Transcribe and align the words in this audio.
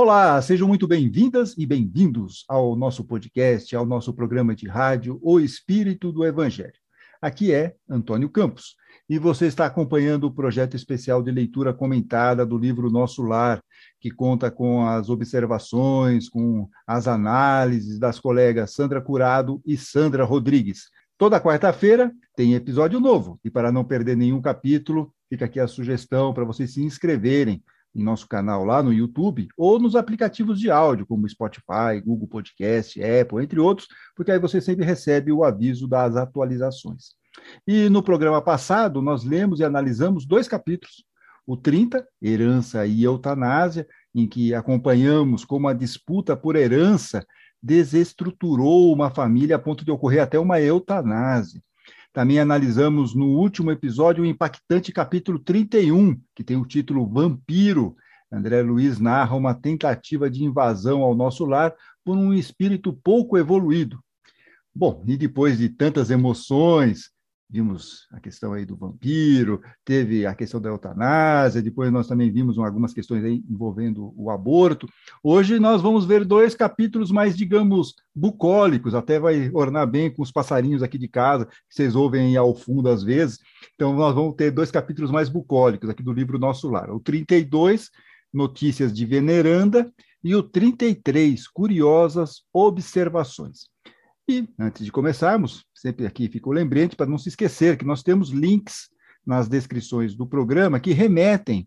Olá, 0.00 0.40
sejam 0.40 0.68
muito 0.68 0.86
bem-vindas 0.86 1.56
e 1.58 1.66
bem-vindos 1.66 2.44
ao 2.48 2.76
nosso 2.76 3.02
podcast, 3.02 3.74
ao 3.74 3.84
nosso 3.84 4.14
programa 4.14 4.54
de 4.54 4.68
rádio 4.68 5.18
O 5.20 5.40
Espírito 5.40 6.12
do 6.12 6.24
Evangelho. 6.24 6.78
Aqui 7.20 7.52
é 7.52 7.74
Antônio 7.90 8.30
Campos 8.30 8.76
e 9.10 9.18
você 9.18 9.46
está 9.46 9.66
acompanhando 9.66 10.28
o 10.28 10.32
projeto 10.32 10.76
especial 10.76 11.20
de 11.20 11.32
leitura 11.32 11.74
comentada 11.74 12.46
do 12.46 12.56
livro 12.56 12.92
Nosso 12.92 13.22
Lar, 13.22 13.60
que 13.98 14.08
conta 14.08 14.52
com 14.52 14.86
as 14.86 15.08
observações, 15.10 16.28
com 16.28 16.68
as 16.86 17.08
análises 17.08 17.98
das 17.98 18.20
colegas 18.20 18.74
Sandra 18.74 19.00
Curado 19.00 19.60
e 19.66 19.76
Sandra 19.76 20.22
Rodrigues. 20.22 20.90
Toda 21.18 21.40
quarta-feira 21.40 22.12
tem 22.36 22.54
episódio 22.54 23.00
novo 23.00 23.40
e 23.44 23.50
para 23.50 23.72
não 23.72 23.82
perder 23.82 24.16
nenhum 24.16 24.40
capítulo, 24.40 25.12
fica 25.28 25.46
aqui 25.46 25.58
a 25.58 25.66
sugestão 25.66 26.32
para 26.32 26.44
vocês 26.44 26.72
se 26.72 26.84
inscreverem 26.84 27.60
em 27.98 28.04
nosso 28.04 28.28
canal 28.28 28.64
lá 28.64 28.82
no 28.82 28.92
YouTube 28.92 29.48
ou 29.56 29.78
nos 29.78 29.96
aplicativos 29.96 30.60
de 30.60 30.70
áudio, 30.70 31.06
como 31.06 31.28
Spotify, 31.28 32.00
Google 32.04 32.28
Podcast, 32.28 33.02
Apple, 33.02 33.42
entre 33.42 33.58
outros, 33.58 33.88
porque 34.14 34.30
aí 34.30 34.38
você 34.38 34.60
sempre 34.60 34.84
recebe 34.84 35.32
o 35.32 35.44
aviso 35.44 35.88
das 35.88 36.16
atualizações. 36.16 37.16
E 37.66 37.88
no 37.88 38.02
programa 38.02 38.40
passado, 38.40 39.02
nós 39.02 39.24
lemos 39.24 39.60
e 39.60 39.64
analisamos 39.64 40.26
dois 40.26 40.48
capítulos. 40.48 41.04
O 41.46 41.56
30, 41.56 42.06
Herança 42.20 42.86
e 42.86 43.04
Eutanásia, 43.04 43.86
em 44.14 44.26
que 44.26 44.54
acompanhamos 44.54 45.44
como 45.44 45.68
a 45.68 45.72
disputa 45.72 46.36
por 46.36 46.56
herança 46.56 47.24
desestruturou 47.62 48.92
uma 48.92 49.10
família 49.10 49.56
a 49.56 49.58
ponto 49.58 49.84
de 49.84 49.90
ocorrer 49.90 50.22
até 50.22 50.38
uma 50.38 50.60
eutanásia. 50.60 51.62
Também 52.12 52.40
analisamos 52.40 53.14
no 53.14 53.26
último 53.26 53.70
episódio 53.70 54.24
o 54.24 54.26
impactante 54.26 54.92
capítulo 54.92 55.38
31, 55.38 56.20
que 56.34 56.42
tem 56.42 56.56
o 56.56 56.66
título 56.66 57.06
Vampiro. 57.06 57.96
André 58.32 58.62
Luiz 58.62 58.98
narra 58.98 59.36
uma 59.36 59.54
tentativa 59.54 60.28
de 60.28 60.44
invasão 60.44 61.02
ao 61.02 61.14
nosso 61.14 61.44
lar 61.44 61.74
por 62.04 62.16
um 62.16 62.32
espírito 62.32 62.92
pouco 62.92 63.36
evoluído. 63.36 64.02
Bom, 64.74 65.02
e 65.06 65.16
depois 65.16 65.58
de 65.58 65.68
tantas 65.68 66.10
emoções, 66.10 67.10
vimos 67.50 68.06
a 68.12 68.20
questão 68.20 68.52
aí 68.52 68.66
do 68.66 68.76
vampiro, 68.76 69.62
teve 69.84 70.26
a 70.26 70.34
questão 70.34 70.60
da 70.60 70.68
eutanásia, 70.68 71.62
depois 71.62 71.90
nós 71.90 72.06
também 72.06 72.30
vimos 72.30 72.58
algumas 72.58 72.92
questões 72.92 73.24
envolvendo 73.48 74.12
o 74.16 74.30
aborto. 74.30 74.86
Hoje 75.22 75.58
nós 75.58 75.80
vamos 75.80 76.04
ver 76.04 76.24
dois 76.24 76.54
capítulos 76.54 77.10
mais, 77.10 77.36
digamos, 77.36 77.94
bucólicos, 78.14 78.94
até 78.94 79.18
vai 79.18 79.50
ornar 79.54 79.86
bem 79.86 80.12
com 80.12 80.22
os 80.22 80.30
passarinhos 80.30 80.82
aqui 80.82 80.98
de 80.98 81.08
casa, 81.08 81.46
que 81.46 81.74
vocês 81.74 81.96
ouvem 81.96 82.36
ao 82.36 82.54
fundo 82.54 82.88
às 82.88 83.02
vezes. 83.02 83.38
Então 83.74 83.94
nós 83.94 84.14
vamos 84.14 84.34
ter 84.34 84.50
dois 84.50 84.70
capítulos 84.70 85.10
mais 85.10 85.28
bucólicos 85.28 85.88
aqui 85.88 86.02
do 86.02 86.12
livro 86.12 86.38
Nosso 86.38 86.68
Lar. 86.68 86.90
O 86.90 87.00
32, 87.00 87.90
Notícias 88.32 88.92
de 88.92 89.06
Veneranda, 89.06 89.90
e 90.22 90.34
o 90.34 90.42
33, 90.42 91.46
Curiosas 91.48 92.42
Observações. 92.52 93.68
E 94.30 94.46
antes 94.58 94.84
de 94.84 94.92
começarmos, 94.92 95.64
sempre 95.74 96.06
aqui 96.06 96.28
fica 96.28 96.50
o 96.50 96.52
lembrete 96.52 96.94
para 96.94 97.06
não 97.06 97.16
se 97.16 97.30
esquecer 97.30 97.78
que 97.78 97.84
nós 97.86 98.02
temos 98.02 98.28
links 98.28 98.90
nas 99.24 99.48
descrições 99.48 100.14
do 100.14 100.26
programa 100.26 100.78
que 100.78 100.92
remetem 100.92 101.66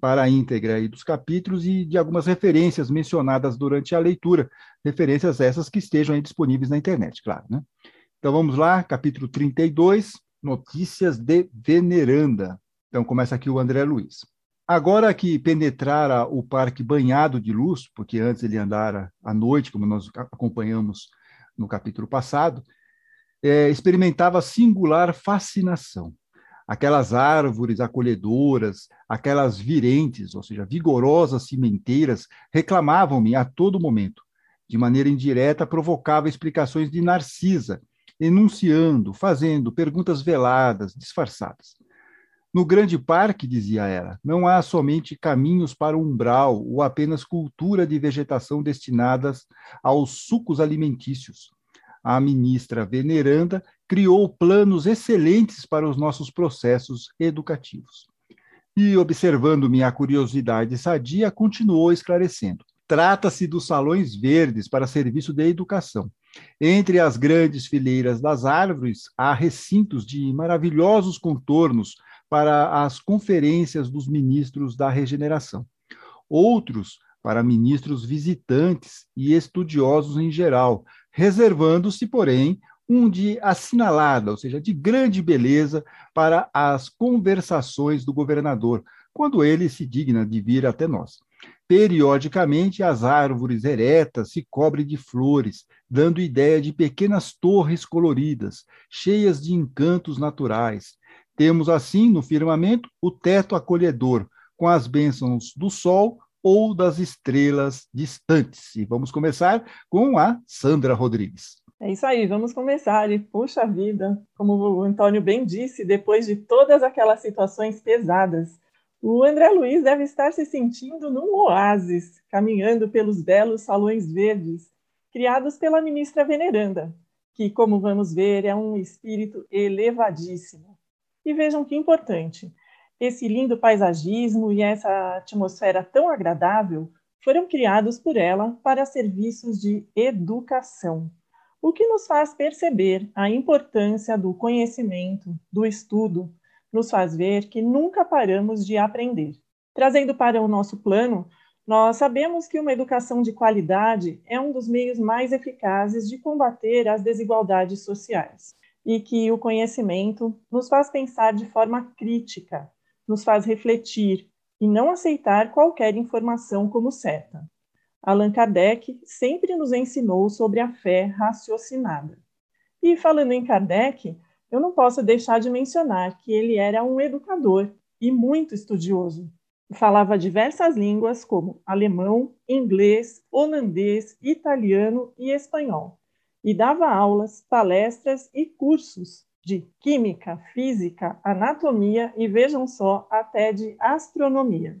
para 0.00 0.22
a 0.22 0.28
íntegra 0.28 0.88
dos 0.88 1.04
capítulos 1.04 1.64
e 1.64 1.84
de 1.84 1.96
algumas 1.96 2.26
referências 2.26 2.90
mencionadas 2.90 3.56
durante 3.56 3.94
a 3.94 4.00
leitura, 4.00 4.50
referências 4.84 5.40
essas 5.40 5.68
que 5.68 5.78
estejam 5.78 6.20
disponíveis 6.20 6.68
na 6.68 6.78
internet, 6.78 7.22
claro, 7.22 7.44
né? 7.48 7.62
Então 8.18 8.32
vamos 8.32 8.56
lá, 8.56 8.82
capítulo 8.82 9.28
32, 9.28 10.14
Notícias 10.42 11.16
de 11.16 11.48
Veneranda. 11.54 12.58
Então 12.88 13.04
começa 13.04 13.36
aqui 13.36 13.48
o 13.48 13.58
André 13.58 13.84
Luiz. 13.84 14.26
Agora 14.66 15.14
que 15.14 15.38
penetrara 15.38 16.24
o 16.24 16.42
parque 16.42 16.82
banhado 16.82 17.40
de 17.40 17.52
luz, 17.52 17.88
porque 17.94 18.18
antes 18.18 18.42
ele 18.42 18.56
andara 18.56 19.12
à 19.22 19.32
noite, 19.32 19.70
como 19.70 19.86
nós 19.86 20.10
acompanhamos 20.16 21.08
no 21.60 21.68
capítulo 21.68 22.08
passado, 22.08 22.64
é, 23.42 23.68
experimentava 23.68 24.40
singular 24.40 25.14
fascinação. 25.14 26.12
Aquelas 26.66 27.12
árvores 27.12 27.80
acolhedoras, 27.80 28.88
aquelas 29.08 29.58
virentes, 29.58 30.34
ou 30.34 30.42
seja, 30.42 30.64
vigorosas 30.64 31.46
cimenteiras, 31.46 32.26
reclamavam-me 32.52 33.34
a 33.34 33.44
todo 33.44 33.80
momento. 33.80 34.22
De 34.68 34.78
maneira 34.78 35.08
indireta, 35.08 35.66
provocava 35.66 36.28
explicações 36.28 36.90
de 36.90 37.00
Narcisa, 37.00 37.82
enunciando, 38.20 39.12
fazendo 39.12 39.72
perguntas 39.72 40.22
veladas, 40.22 40.94
disfarçadas. 40.94 41.74
No 42.52 42.64
grande 42.64 42.98
parque, 42.98 43.46
dizia 43.46 43.86
ela, 43.86 44.18
não 44.24 44.44
há 44.44 44.60
somente 44.60 45.16
caminhos 45.16 45.72
para 45.72 45.96
o 45.96 46.02
umbral 46.02 46.60
ou 46.66 46.82
apenas 46.82 47.22
cultura 47.22 47.86
de 47.86 47.96
vegetação 47.96 48.60
destinadas 48.60 49.46
aos 49.82 50.26
sucos 50.26 50.58
alimentícios. 50.58 51.50
A 52.02 52.18
ministra 52.20 52.84
veneranda 52.84 53.62
criou 53.86 54.28
planos 54.28 54.86
excelentes 54.86 55.64
para 55.64 55.88
os 55.88 55.96
nossos 55.96 56.28
processos 56.28 57.10
educativos. 57.20 58.08
E, 58.76 58.96
observando 58.96 59.70
minha 59.70 59.90
curiosidade 59.92 60.76
sadia, 60.76 61.30
continuou 61.30 61.92
esclarecendo. 61.92 62.64
Trata-se 62.88 63.46
dos 63.46 63.66
salões 63.66 64.16
verdes 64.16 64.66
para 64.66 64.88
serviço 64.88 65.32
de 65.32 65.46
educação. 65.46 66.10
Entre 66.60 66.98
as 66.98 67.16
grandes 67.16 67.66
fileiras 67.66 68.20
das 68.20 68.44
árvores, 68.44 69.04
há 69.16 69.32
recintos 69.32 70.04
de 70.04 70.32
maravilhosos 70.32 71.18
contornos 71.18 71.94
para 72.30 72.84
as 72.84 73.00
conferências 73.00 73.90
dos 73.90 74.06
ministros 74.06 74.76
da 74.76 74.88
regeneração, 74.88 75.66
outros 76.28 77.00
para 77.22 77.42
ministros 77.42 78.04
visitantes 78.04 79.04
e 79.16 79.34
estudiosos 79.34 80.16
em 80.16 80.30
geral, 80.30 80.84
reservando-se, 81.10 82.06
porém, 82.06 82.58
um 82.88 83.10
de 83.10 83.38
assinalada, 83.40 84.30
ou 84.30 84.36
seja, 84.36 84.60
de 84.60 84.72
grande 84.72 85.20
beleza, 85.20 85.84
para 86.14 86.48
as 86.54 86.88
conversações 86.88 88.04
do 88.04 88.12
governador, 88.12 88.82
quando 89.12 89.44
ele 89.44 89.68
se 89.68 89.84
digna 89.84 90.24
de 90.24 90.40
vir 90.40 90.64
até 90.64 90.86
nós. 90.86 91.18
Periodicamente, 91.68 92.82
as 92.82 93.04
árvores 93.04 93.64
eretas 93.64 94.32
se 94.32 94.46
cobrem 94.50 94.84
de 94.86 94.96
flores, 94.96 95.66
dando 95.88 96.20
ideia 96.20 96.60
de 96.60 96.72
pequenas 96.72 97.32
torres 97.32 97.84
coloridas, 97.84 98.64
cheias 98.90 99.40
de 99.40 99.52
encantos 99.54 100.18
naturais, 100.18 100.94
temos, 101.40 101.70
assim, 101.70 102.10
no 102.10 102.20
firmamento, 102.20 102.90
o 103.00 103.10
teto 103.10 103.56
acolhedor, 103.56 104.28
com 104.58 104.68
as 104.68 104.86
bênçãos 104.86 105.54
do 105.56 105.70
sol 105.70 106.18
ou 106.42 106.74
das 106.74 106.98
estrelas 106.98 107.88
distantes. 107.94 108.76
E 108.76 108.84
vamos 108.84 109.10
começar 109.10 109.64
com 109.88 110.18
a 110.18 110.38
Sandra 110.46 110.92
Rodrigues. 110.92 111.56
É 111.80 111.90
isso 111.90 112.04
aí, 112.04 112.26
vamos 112.26 112.52
começar. 112.52 113.10
E, 113.10 113.18
puxa 113.18 113.66
vida, 113.66 114.22
como 114.36 114.52
o 114.52 114.82
Antônio 114.82 115.22
bem 115.22 115.46
disse, 115.46 115.82
depois 115.82 116.26
de 116.26 116.36
todas 116.36 116.82
aquelas 116.82 117.20
situações 117.20 117.80
pesadas, 117.80 118.60
o 119.00 119.24
André 119.24 119.48
Luiz 119.48 119.82
deve 119.82 120.02
estar 120.02 120.34
se 120.34 120.44
sentindo 120.44 121.08
num 121.08 121.34
oásis, 121.34 122.20
caminhando 122.28 122.86
pelos 122.86 123.22
belos 123.22 123.62
salões 123.62 124.12
verdes, 124.12 124.68
criados 125.10 125.56
pela 125.56 125.80
ministra 125.80 126.22
veneranda, 126.22 126.94
que, 127.32 127.48
como 127.48 127.80
vamos 127.80 128.12
ver, 128.12 128.44
é 128.44 128.54
um 128.54 128.76
espírito 128.76 129.46
elevadíssimo. 129.50 130.78
E 131.30 131.32
vejam 131.32 131.64
que 131.64 131.76
importante, 131.76 132.52
esse 132.98 133.28
lindo 133.28 133.56
paisagismo 133.56 134.50
e 134.50 134.62
essa 134.62 135.18
atmosfera 135.18 135.80
tão 135.80 136.08
agradável 136.08 136.90
foram 137.22 137.46
criados 137.46 138.00
por 138.00 138.16
ela 138.16 138.58
para 138.64 138.84
serviços 138.84 139.60
de 139.60 139.86
educação, 139.94 141.08
o 141.62 141.72
que 141.72 141.86
nos 141.86 142.08
faz 142.08 142.34
perceber 142.34 143.08
a 143.14 143.30
importância 143.30 144.18
do 144.18 144.34
conhecimento, 144.34 145.32
do 145.52 145.64
estudo, 145.64 146.34
nos 146.72 146.90
faz 146.90 147.14
ver 147.14 147.48
que 147.48 147.62
nunca 147.62 148.04
paramos 148.04 148.66
de 148.66 148.76
aprender. 148.76 149.36
Trazendo 149.72 150.12
para 150.12 150.42
o 150.42 150.48
nosso 150.48 150.78
plano, 150.78 151.28
nós 151.64 151.96
sabemos 151.96 152.48
que 152.48 152.58
uma 152.58 152.72
educação 152.72 153.22
de 153.22 153.32
qualidade 153.32 154.20
é 154.26 154.40
um 154.40 154.50
dos 154.50 154.66
meios 154.66 154.98
mais 154.98 155.30
eficazes 155.30 156.08
de 156.08 156.18
combater 156.18 156.88
as 156.88 157.04
desigualdades 157.04 157.84
sociais 157.84 158.58
e 158.84 159.00
que 159.00 159.30
o 159.30 159.38
conhecimento 159.38 160.38
nos 160.50 160.68
faz 160.68 160.90
pensar 160.90 161.32
de 161.32 161.46
forma 161.46 161.92
crítica, 161.96 162.70
nos 163.06 163.22
faz 163.24 163.44
refletir 163.44 164.28
e 164.60 164.68
não 164.68 164.90
aceitar 164.90 165.52
qualquer 165.52 165.96
informação 165.96 166.68
como 166.68 166.90
certa. 166.90 167.48
Allan 168.02 168.32
Kardec 168.32 168.98
sempre 169.04 169.54
nos 169.56 169.72
ensinou 169.72 170.28
sobre 170.30 170.60
a 170.60 170.72
fé 170.72 171.04
raciocinada. 171.04 172.18
E 172.82 172.96
falando 172.96 173.32
em 173.32 173.44
Kardec, 173.44 174.16
eu 174.50 174.58
não 174.58 174.72
posso 174.72 175.02
deixar 175.02 175.38
de 175.38 175.50
mencionar 175.50 176.16
que 176.18 176.32
ele 176.32 176.56
era 176.56 176.82
um 176.82 177.00
educador 177.00 177.70
e 178.00 178.10
muito 178.10 178.54
estudioso. 178.54 179.30
Falava 179.74 180.18
diversas 180.18 180.76
línguas 180.76 181.24
como 181.24 181.60
alemão, 181.64 182.34
inglês, 182.48 183.22
holandês, 183.30 184.16
italiano 184.20 185.12
e 185.16 185.30
espanhol 185.30 185.99
e 186.42 186.54
dava 186.54 186.88
aulas, 186.88 187.44
palestras 187.48 188.30
e 188.34 188.46
cursos 188.46 189.26
de 189.44 189.66
química, 189.80 190.36
física, 190.52 191.18
anatomia 191.24 192.12
e 192.16 192.28
vejam 192.28 192.66
só, 192.66 193.06
até 193.10 193.52
de 193.52 193.76
astronomia. 193.80 194.80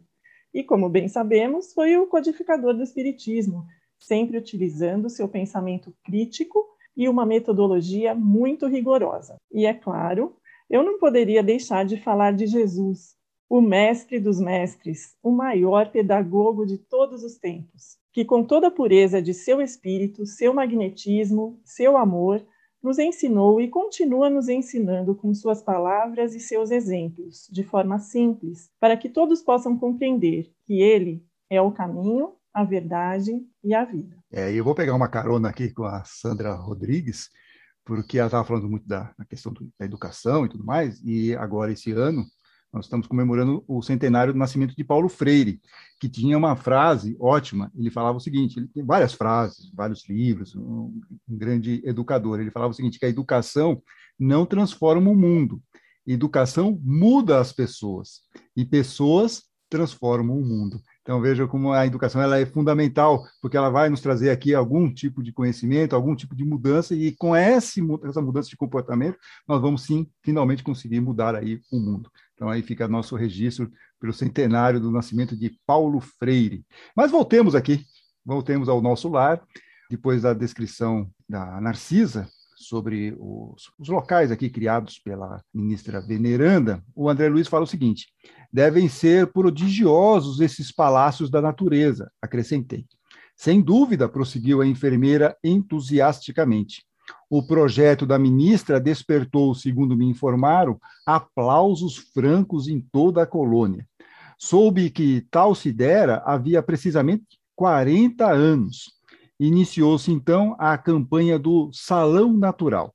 e, 0.52 0.64
como 0.64 0.88
bem 0.88 1.08
sabemos, 1.08 1.72
foi 1.72 1.96
o 1.96 2.08
codificador 2.08 2.74
do 2.74 2.82
Espiritismo, 2.82 3.64
sempre 3.98 4.36
utilizando 4.36 5.08
seu 5.08 5.28
pensamento 5.28 5.94
crítico 6.04 6.66
e 6.96 7.08
uma 7.08 7.24
metodologia 7.24 8.14
muito 8.14 8.66
rigorosa. 8.66 9.36
E 9.52 9.64
é 9.64 9.72
claro, 9.72 10.36
eu 10.68 10.82
não 10.82 10.98
poderia 10.98 11.42
deixar 11.42 11.84
de 11.84 11.96
falar 11.96 12.32
de 12.32 12.46
Jesus, 12.46 13.16
o 13.50 13.60
mestre 13.60 14.20
dos 14.20 14.38
mestres, 14.38 15.16
o 15.20 15.32
maior 15.32 15.90
pedagogo 15.90 16.64
de 16.64 16.78
todos 16.78 17.24
os 17.24 17.36
tempos, 17.36 17.98
que 18.12 18.24
com 18.24 18.44
toda 18.44 18.68
a 18.68 18.70
pureza 18.70 19.20
de 19.20 19.34
seu 19.34 19.60
espírito, 19.60 20.24
seu 20.24 20.54
magnetismo, 20.54 21.60
seu 21.64 21.96
amor, 21.96 22.46
nos 22.80 22.96
ensinou 23.00 23.60
e 23.60 23.66
continua 23.66 24.30
nos 24.30 24.48
ensinando 24.48 25.16
com 25.16 25.34
suas 25.34 25.60
palavras 25.60 26.32
e 26.32 26.38
seus 26.38 26.70
exemplos, 26.70 27.48
de 27.50 27.64
forma 27.64 27.98
simples, 27.98 28.70
para 28.78 28.96
que 28.96 29.08
todos 29.08 29.42
possam 29.42 29.76
compreender 29.76 30.48
que 30.64 30.80
ele 30.80 31.20
é 31.50 31.60
o 31.60 31.72
caminho, 31.72 32.34
a 32.54 32.62
verdade 32.62 33.44
e 33.64 33.74
a 33.74 33.84
vida. 33.84 34.16
É, 34.32 34.52
eu 34.52 34.62
vou 34.62 34.76
pegar 34.76 34.94
uma 34.94 35.08
carona 35.08 35.48
aqui 35.48 35.72
com 35.74 35.84
a 35.84 36.04
Sandra 36.04 36.54
Rodrigues, 36.54 37.28
porque 37.84 38.16
ela 38.16 38.28
estava 38.28 38.46
falando 38.46 38.68
muito 38.68 38.86
da, 38.86 39.12
da 39.18 39.24
questão 39.24 39.52
do, 39.52 39.68
da 39.76 39.84
educação 39.84 40.46
e 40.46 40.48
tudo 40.48 40.64
mais, 40.64 41.02
e 41.04 41.34
agora 41.34 41.72
esse 41.72 41.90
ano 41.90 42.24
nós 42.72 42.84
estamos 42.84 43.06
comemorando 43.06 43.64
o 43.66 43.82
centenário 43.82 44.32
do 44.32 44.38
nascimento 44.38 44.76
de 44.76 44.84
Paulo 44.84 45.08
Freire, 45.08 45.60
que 46.00 46.08
tinha 46.08 46.38
uma 46.38 46.54
frase 46.54 47.16
ótima. 47.18 47.70
Ele 47.76 47.90
falava 47.90 48.18
o 48.18 48.20
seguinte: 48.20 48.58
ele 48.58 48.68
tem 48.68 48.84
várias 48.84 49.12
frases, 49.12 49.70
vários 49.74 50.08
livros, 50.08 50.54
um, 50.54 51.00
um 51.28 51.36
grande 51.36 51.82
educador. 51.84 52.40
Ele 52.40 52.50
falava 52.50 52.70
o 52.70 52.74
seguinte: 52.74 52.98
que 52.98 53.06
a 53.06 53.08
educação 53.10 53.82
não 54.18 54.46
transforma 54.46 55.10
o 55.10 55.16
mundo, 55.16 55.60
educação 56.06 56.80
muda 56.82 57.40
as 57.40 57.52
pessoas 57.52 58.20
e 58.56 58.64
pessoas 58.64 59.44
transformam 59.68 60.36
o 60.36 60.44
mundo. 60.44 60.80
Então 61.10 61.20
veja 61.20 61.44
como 61.48 61.72
a 61.72 61.84
educação 61.84 62.22
ela 62.22 62.38
é 62.38 62.46
fundamental, 62.46 63.26
porque 63.42 63.56
ela 63.56 63.68
vai 63.68 63.88
nos 63.88 64.00
trazer 64.00 64.30
aqui 64.30 64.54
algum 64.54 64.88
tipo 64.94 65.24
de 65.24 65.32
conhecimento, 65.32 65.96
algum 65.96 66.14
tipo 66.14 66.36
de 66.36 66.44
mudança, 66.44 66.94
e 66.94 67.10
com 67.16 67.34
essa 67.34 67.82
mudança 67.82 68.48
de 68.48 68.56
comportamento, 68.56 69.18
nós 69.48 69.60
vamos 69.60 69.82
sim, 69.82 70.08
finalmente 70.22 70.62
conseguir 70.62 71.00
mudar 71.00 71.34
aí 71.34 71.60
o 71.72 71.80
mundo. 71.80 72.08
Então 72.34 72.48
aí 72.48 72.62
fica 72.62 72.86
nosso 72.86 73.16
registro 73.16 73.68
pelo 73.98 74.12
centenário 74.12 74.78
do 74.78 74.92
nascimento 74.92 75.36
de 75.36 75.58
Paulo 75.66 75.98
Freire. 76.00 76.64
Mas 76.96 77.10
voltemos 77.10 77.56
aqui, 77.56 77.84
voltemos 78.24 78.68
ao 78.68 78.80
nosso 78.80 79.08
lar, 79.08 79.42
depois 79.90 80.22
da 80.22 80.32
descrição 80.32 81.10
da 81.28 81.60
Narcisa 81.60 82.28
sobre 82.60 83.16
os, 83.18 83.70
os 83.78 83.88
locais 83.88 84.30
aqui 84.30 84.50
criados 84.50 84.98
pela 84.98 85.42
ministra 85.52 86.00
Veneranda, 86.00 86.82
o 86.94 87.08
André 87.08 87.28
Luiz 87.28 87.48
fala 87.48 87.64
o 87.64 87.66
seguinte: 87.66 88.08
devem 88.52 88.88
ser 88.88 89.28
prodigiosos 89.28 90.40
esses 90.40 90.70
palácios 90.70 91.30
da 91.30 91.40
natureza, 91.40 92.10
acrescentei. 92.20 92.84
Sem 93.34 93.62
dúvida, 93.62 94.08
prosseguiu 94.08 94.60
a 94.60 94.66
enfermeira 94.66 95.34
entusiasticamente. 95.42 96.84
O 97.30 97.42
projeto 97.42 98.04
da 98.04 98.18
ministra 98.18 98.78
despertou, 98.78 99.54
segundo 99.54 99.96
me 99.96 100.04
informaram, 100.04 100.78
aplausos 101.06 101.96
francos 101.96 102.68
em 102.68 102.80
toda 102.92 103.22
a 103.22 103.26
colônia. 103.26 103.86
Soube 104.38 104.90
que 104.90 105.26
tal 105.30 105.54
se 105.54 105.72
dera 105.72 106.22
havia 106.26 106.62
precisamente 106.62 107.24
40 107.56 108.30
anos. 108.30 108.99
Iniciou-se 109.40 110.12
então 110.12 110.54
a 110.58 110.76
campanha 110.76 111.38
do 111.38 111.70
Salão 111.72 112.36
Natural. 112.36 112.94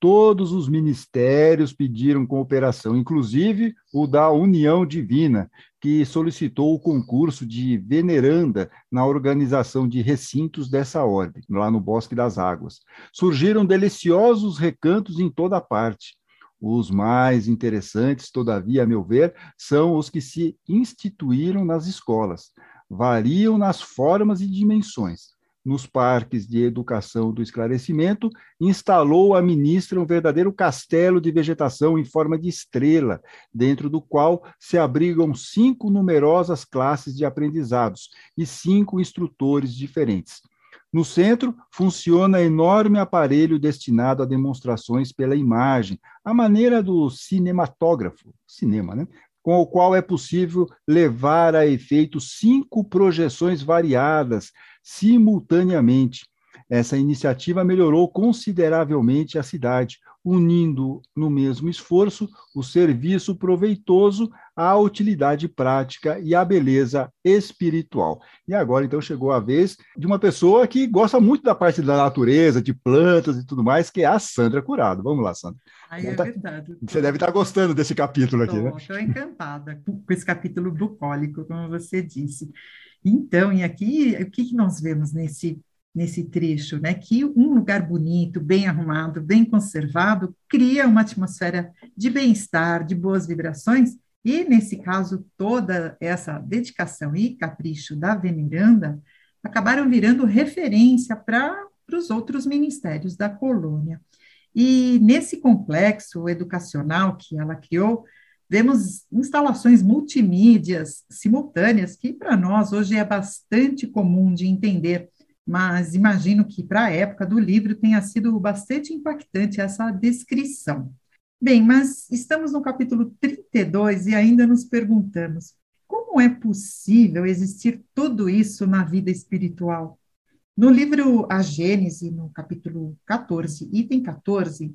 Todos 0.00 0.50
os 0.50 0.68
ministérios 0.68 1.72
pediram 1.72 2.26
cooperação, 2.26 2.96
inclusive 2.96 3.72
o 3.94 4.04
da 4.04 4.28
União 4.28 4.84
Divina, 4.84 5.48
que 5.80 6.04
solicitou 6.04 6.74
o 6.74 6.80
concurso 6.80 7.46
de 7.46 7.78
veneranda 7.78 8.68
na 8.90 9.06
organização 9.06 9.86
de 9.86 10.02
recintos 10.02 10.68
dessa 10.68 11.04
ordem, 11.04 11.44
lá 11.48 11.70
no 11.70 11.78
Bosque 11.78 12.16
das 12.16 12.36
Águas. 12.36 12.80
Surgiram 13.12 13.64
deliciosos 13.64 14.58
recantos 14.58 15.20
em 15.20 15.30
toda 15.30 15.60
parte. 15.60 16.16
Os 16.60 16.90
mais 16.90 17.46
interessantes, 17.46 18.28
todavia, 18.32 18.82
a 18.82 18.86
meu 18.86 19.04
ver, 19.04 19.36
são 19.56 19.94
os 19.94 20.10
que 20.10 20.20
se 20.20 20.56
instituíram 20.68 21.64
nas 21.64 21.86
escolas. 21.86 22.50
Variam 22.90 23.56
nas 23.56 23.80
formas 23.80 24.40
e 24.40 24.48
dimensões 24.48 25.35
nos 25.66 25.84
parques 25.84 26.46
de 26.46 26.62
educação 26.62 27.32
do 27.32 27.42
esclarecimento, 27.42 28.30
instalou 28.60 29.34
a 29.34 29.42
ministra 29.42 30.00
um 30.00 30.06
verdadeiro 30.06 30.52
castelo 30.52 31.20
de 31.20 31.32
vegetação 31.32 31.98
em 31.98 32.04
forma 32.04 32.38
de 32.38 32.48
estrela, 32.48 33.20
dentro 33.52 33.90
do 33.90 34.00
qual 34.00 34.44
se 34.60 34.78
abrigam 34.78 35.34
cinco 35.34 35.90
numerosas 35.90 36.64
classes 36.64 37.16
de 37.16 37.24
aprendizados 37.24 38.10
e 38.38 38.46
cinco 38.46 39.00
instrutores 39.00 39.74
diferentes. 39.74 40.40
No 40.92 41.04
centro, 41.04 41.54
funciona 41.70 42.40
enorme 42.40 42.98
aparelho 43.00 43.58
destinado 43.58 44.22
a 44.22 44.26
demonstrações 44.26 45.12
pela 45.12 45.34
imagem, 45.34 45.98
a 46.24 46.32
maneira 46.32 46.80
do 46.80 47.10
cinematógrafo, 47.10 48.32
cinema, 48.46 48.94
né? 48.94 49.08
com 49.42 49.60
o 49.60 49.66
qual 49.66 49.94
é 49.94 50.02
possível 50.02 50.66
levar 50.88 51.54
a 51.54 51.64
efeito 51.64 52.18
cinco 52.18 52.82
projeções 52.82 53.62
variadas, 53.62 54.50
simultaneamente. 54.86 56.24
Essa 56.70 56.96
iniciativa 56.96 57.64
melhorou 57.64 58.08
consideravelmente 58.08 59.36
a 59.36 59.42
cidade, 59.42 59.98
unindo 60.24 61.00
no 61.14 61.28
mesmo 61.28 61.68
esforço 61.68 62.28
o 62.54 62.62
serviço 62.62 63.36
proveitoso 63.36 64.30
à 64.54 64.76
utilidade 64.76 65.48
prática 65.48 66.18
e 66.20 66.34
à 66.34 66.44
beleza 66.44 67.12
espiritual. 67.24 68.20
E 68.48 68.54
agora, 68.54 68.84
então, 68.84 69.00
chegou 69.00 69.32
a 69.32 69.40
vez 69.40 69.76
de 69.96 70.06
uma 70.06 70.18
pessoa 70.18 70.66
que 70.66 70.86
gosta 70.86 71.20
muito 71.20 71.42
da 71.42 71.54
parte 71.54 71.82
da 71.82 71.96
natureza, 71.96 72.62
de 72.62 72.72
plantas 72.72 73.36
e 73.36 73.46
tudo 73.46 73.62
mais, 73.62 73.90
que 73.90 74.02
é 74.02 74.06
a 74.06 74.18
Sandra 74.18 74.62
Curado. 74.62 75.02
Vamos 75.02 75.24
lá, 75.24 75.34
Sandra. 75.34 75.60
Aí 75.90 76.06
é 76.06 76.14
tá... 76.14 76.24
verdade. 76.24 76.76
Você 76.80 77.02
deve 77.02 77.16
estar 77.16 77.30
gostando 77.30 77.74
desse 77.74 77.94
capítulo 77.94 78.42
aqui, 78.44 78.56
né? 78.56 78.72
Estou 78.76 78.98
encantada 78.98 79.80
com 79.84 80.02
esse 80.10 80.24
capítulo 80.24 80.72
bucólico, 80.72 81.44
como 81.44 81.68
você 81.68 82.02
disse. 82.02 82.50
Então, 83.08 83.52
e 83.52 83.62
aqui, 83.62 84.16
o 84.20 84.28
que, 84.28 84.46
que 84.46 84.54
nós 84.56 84.80
vemos 84.80 85.12
nesse, 85.12 85.62
nesse 85.94 86.24
trecho? 86.24 86.80
Né? 86.80 86.92
Que 86.92 87.24
um 87.24 87.54
lugar 87.54 87.86
bonito, 87.86 88.40
bem 88.40 88.66
arrumado, 88.66 89.22
bem 89.22 89.44
conservado, 89.44 90.34
cria 90.48 90.88
uma 90.88 91.02
atmosfera 91.02 91.70
de 91.96 92.10
bem-estar, 92.10 92.84
de 92.84 92.96
boas 92.96 93.24
vibrações, 93.24 93.96
e, 94.24 94.42
nesse 94.42 94.78
caso, 94.78 95.24
toda 95.36 95.96
essa 96.00 96.36
dedicação 96.40 97.14
e 97.14 97.36
capricho 97.36 97.94
da 97.94 98.16
veneranda 98.16 99.00
acabaram 99.40 99.88
virando 99.88 100.26
referência 100.26 101.14
para 101.14 101.64
os 101.92 102.10
outros 102.10 102.44
ministérios 102.44 103.16
da 103.16 103.28
colônia. 103.28 104.00
E 104.52 104.98
nesse 105.00 105.36
complexo 105.36 106.28
educacional 106.28 107.16
que 107.16 107.38
ela 107.38 107.54
criou, 107.54 108.04
Vemos 108.48 109.04
instalações 109.10 109.82
multimídias 109.82 111.04
simultâneas, 111.10 111.96
que 111.96 112.12
para 112.12 112.36
nós 112.36 112.72
hoje 112.72 112.96
é 112.96 113.04
bastante 113.04 113.86
comum 113.86 114.32
de 114.32 114.46
entender, 114.46 115.10
mas 115.44 115.94
imagino 115.94 116.44
que 116.44 116.62
para 116.62 116.84
a 116.84 116.90
época 116.90 117.26
do 117.26 117.38
livro 117.38 117.74
tenha 117.74 118.00
sido 118.02 118.38
bastante 118.38 118.92
impactante 118.92 119.60
essa 119.60 119.90
descrição. 119.90 120.92
Bem, 121.40 121.62
mas 121.62 122.08
estamos 122.10 122.52
no 122.52 122.62
capítulo 122.62 123.14
32 123.20 124.06
e 124.06 124.14
ainda 124.14 124.46
nos 124.46 124.64
perguntamos: 124.64 125.54
como 125.86 126.20
é 126.20 126.28
possível 126.28 127.26
existir 127.26 127.84
tudo 127.94 128.28
isso 128.28 128.66
na 128.66 128.84
vida 128.84 129.10
espiritual? 129.10 129.98
No 130.56 130.70
livro 130.70 131.26
A 131.30 131.42
Gênese, 131.42 132.10
no 132.10 132.30
capítulo 132.30 132.96
14, 133.04 133.68
item 133.72 134.02
14, 134.02 134.74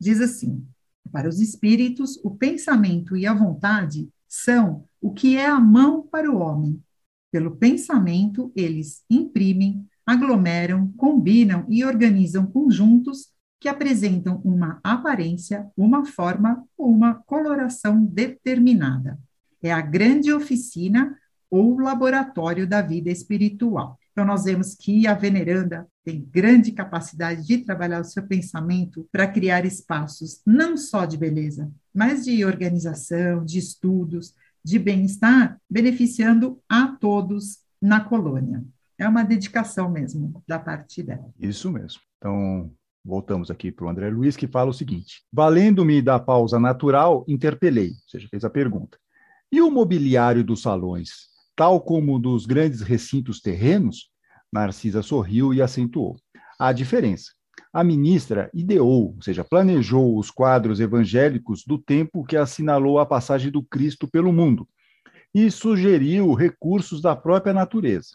diz 0.00 0.20
assim: 0.20 0.66
para 1.08 1.28
os 1.28 1.40
espíritos, 1.40 2.18
o 2.24 2.30
pensamento 2.30 3.16
e 3.16 3.26
a 3.26 3.34
vontade 3.34 4.08
são 4.28 4.84
o 5.00 5.12
que 5.12 5.36
é 5.36 5.46
a 5.46 5.58
mão 5.58 6.02
para 6.02 6.30
o 6.30 6.38
homem. 6.38 6.82
Pelo 7.30 7.56
pensamento, 7.56 8.52
eles 8.56 9.02
imprimem, 9.10 9.86
aglomeram, 10.06 10.92
combinam 10.96 11.66
e 11.68 11.84
organizam 11.84 12.46
conjuntos 12.46 13.28
que 13.60 13.68
apresentam 13.68 14.40
uma 14.44 14.80
aparência, 14.82 15.68
uma 15.76 16.04
forma 16.06 16.64
ou 16.76 16.88
uma 16.90 17.14
coloração 17.14 18.04
determinada. 18.04 19.18
É 19.62 19.72
a 19.72 19.80
grande 19.80 20.32
oficina 20.32 21.16
ou 21.50 21.78
laboratório 21.78 22.66
da 22.66 22.80
vida 22.80 23.10
espiritual. 23.10 23.98
Então, 24.18 24.26
nós 24.26 24.46
vemos 24.46 24.74
que 24.74 25.06
a 25.06 25.14
veneranda 25.14 25.86
tem 26.04 26.20
grande 26.20 26.72
capacidade 26.72 27.46
de 27.46 27.58
trabalhar 27.58 28.00
o 28.00 28.04
seu 28.04 28.26
pensamento 28.26 29.08
para 29.12 29.28
criar 29.28 29.64
espaços 29.64 30.42
não 30.44 30.76
só 30.76 31.04
de 31.04 31.16
beleza, 31.16 31.70
mas 31.94 32.24
de 32.24 32.44
organização, 32.44 33.44
de 33.44 33.60
estudos, 33.60 34.34
de 34.64 34.76
bem-estar, 34.76 35.56
beneficiando 35.70 36.60
a 36.68 36.88
todos 36.88 37.60
na 37.80 38.00
colônia. 38.00 38.64
É 38.98 39.06
uma 39.06 39.22
dedicação 39.22 39.88
mesmo 39.88 40.42
da 40.48 40.58
parte 40.58 41.00
dela. 41.00 41.32
Isso 41.38 41.70
mesmo. 41.70 42.00
Então, 42.16 42.72
voltamos 43.04 43.52
aqui 43.52 43.70
para 43.70 43.86
o 43.86 43.88
André 43.88 44.10
Luiz, 44.10 44.36
que 44.36 44.48
fala 44.48 44.70
o 44.70 44.74
seguinte: 44.74 45.22
valendo-me 45.32 46.02
da 46.02 46.18
pausa 46.18 46.58
natural, 46.58 47.24
interpelei, 47.28 47.90
ou 47.90 48.08
seja, 48.08 48.26
fez 48.28 48.44
a 48.44 48.50
pergunta. 48.50 48.98
E 49.52 49.60
o 49.60 49.70
mobiliário 49.70 50.42
dos 50.42 50.62
salões? 50.62 51.28
Tal 51.58 51.80
como 51.80 52.20
dos 52.20 52.46
grandes 52.46 52.82
recintos 52.82 53.40
terrenos? 53.40 54.12
Narcisa 54.52 55.02
sorriu 55.02 55.52
e 55.52 55.60
acentuou. 55.60 56.16
Há 56.56 56.70
diferença. 56.70 57.32
A 57.72 57.82
ministra 57.82 58.48
ideou, 58.54 59.16
ou 59.16 59.22
seja, 59.22 59.42
planejou 59.42 60.16
os 60.16 60.30
quadros 60.30 60.78
evangélicos 60.78 61.64
do 61.66 61.76
tempo 61.76 62.24
que 62.24 62.36
assinalou 62.36 63.00
a 63.00 63.04
passagem 63.04 63.50
do 63.50 63.60
Cristo 63.60 64.06
pelo 64.06 64.32
mundo 64.32 64.68
e 65.34 65.50
sugeriu 65.50 66.32
recursos 66.32 67.02
da 67.02 67.16
própria 67.16 67.52
natureza. 67.52 68.10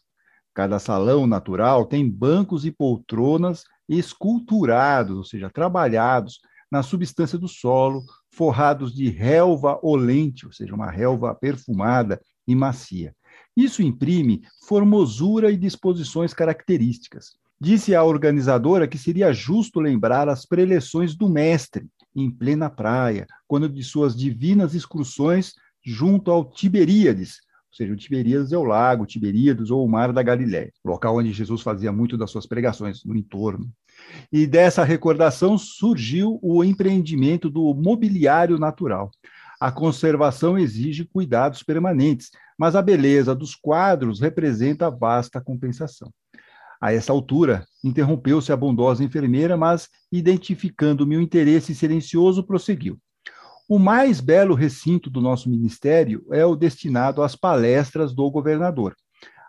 Cada 0.53 0.79
salão 0.79 1.27
natural 1.27 1.85
tem 1.85 2.09
bancos 2.09 2.65
e 2.65 2.71
poltronas 2.71 3.65
esculturados, 3.89 5.17
ou 5.17 5.23
seja, 5.25 5.49
trabalhados 5.49 6.39
na 6.71 6.81
substância 6.81 7.37
do 7.37 7.49
solo, 7.49 8.05
forrados 8.31 8.95
de 8.95 9.09
relva 9.09 9.77
olente, 9.83 10.45
ou 10.45 10.53
seja, 10.53 10.73
uma 10.73 10.89
relva 10.89 11.35
perfumada 11.35 12.21
e 12.47 12.55
macia. 12.55 13.13
Isso 13.55 13.81
imprime 13.81 14.41
formosura 14.67 15.51
e 15.51 15.57
disposições 15.57 16.33
características. 16.33 17.35
Disse 17.59 17.95
a 17.95 18.03
organizadora 18.03 18.87
que 18.87 18.97
seria 18.97 19.31
justo 19.31 19.79
lembrar 19.79 20.27
as 20.27 20.45
preleções 20.45 21.15
do 21.15 21.29
mestre, 21.29 21.87
em 22.15 22.29
plena 22.29 22.69
praia, 22.69 23.25
quando 23.47 23.69
de 23.69 23.83
suas 23.83 24.15
divinas 24.15 24.73
excursões 24.73 25.53
junto 25.83 26.29
ao 26.31 26.45
Tiberíades, 26.45 27.39
ou 27.73 27.77
seja, 27.77 27.91
o 27.91 27.97
Tiberíades 27.97 28.51
é 28.51 28.57
o 28.57 28.63
lago, 28.63 29.03
Tiberíades 29.03 29.71
ou 29.71 29.83
o 29.83 29.89
mar 29.89 30.13
da 30.13 30.21
Galiléia, 30.21 30.71
local 30.85 31.17
onde 31.17 31.33
Jesus 31.33 31.63
fazia 31.63 31.91
muito 31.91 32.15
das 32.15 32.29
suas 32.29 32.45
pregações, 32.45 33.03
no 33.03 33.17
entorno. 33.17 33.67
E 34.31 34.45
dessa 34.45 34.83
recordação 34.83 35.57
surgiu 35.57 36.39
o 36.43 36.63
empreendimento 36.63 37.49
do 37.49 37.73
mobiliário 37.73 38.59
natural. 38.59 39.09
A 39.59 39.71
conservação 39.71 40.57
exige 40.57 41.05
cuidados 41.05 41.63
permanentes, 41.63 42.31
mas 42.57 42.75
a 42.75 42.81
beleza 42.81 43.35
dos 43.35 43.55
quadros 43.55 44.19
representa 44.19 44.89
vasta 44.89 45.41
compensação. 45.41 46.11
A 46.81 46.91
essa 46.91 47.13
altura, 47.13 47.65
interrompeu-se 47.83 48.51
a 48.51 48.57
bondosa 48.57 49.03
enfermeira, 49.03 49.55
mas, 49.55 49.87
identificando 50.11 51.07
meu 51.07 51.21
interesse 51.21 51.73
silencioso, 51.73 52.43
prosseguiu. 52.43 52.99
O 53.69 53.79
mais 53.79 54.19
belo 54.19 54.53
recinto 54.53 55.09
do 55.09 55.21
nosso 55.21 55.49
ministério 55.49 56.25
é 56.31 56.45
o 56.45 56.55
destinado 56.55 57.21
às 57.21 57.35
palestras 57.37 58.13
do 58.13 58.29
governador. 58.29 58.93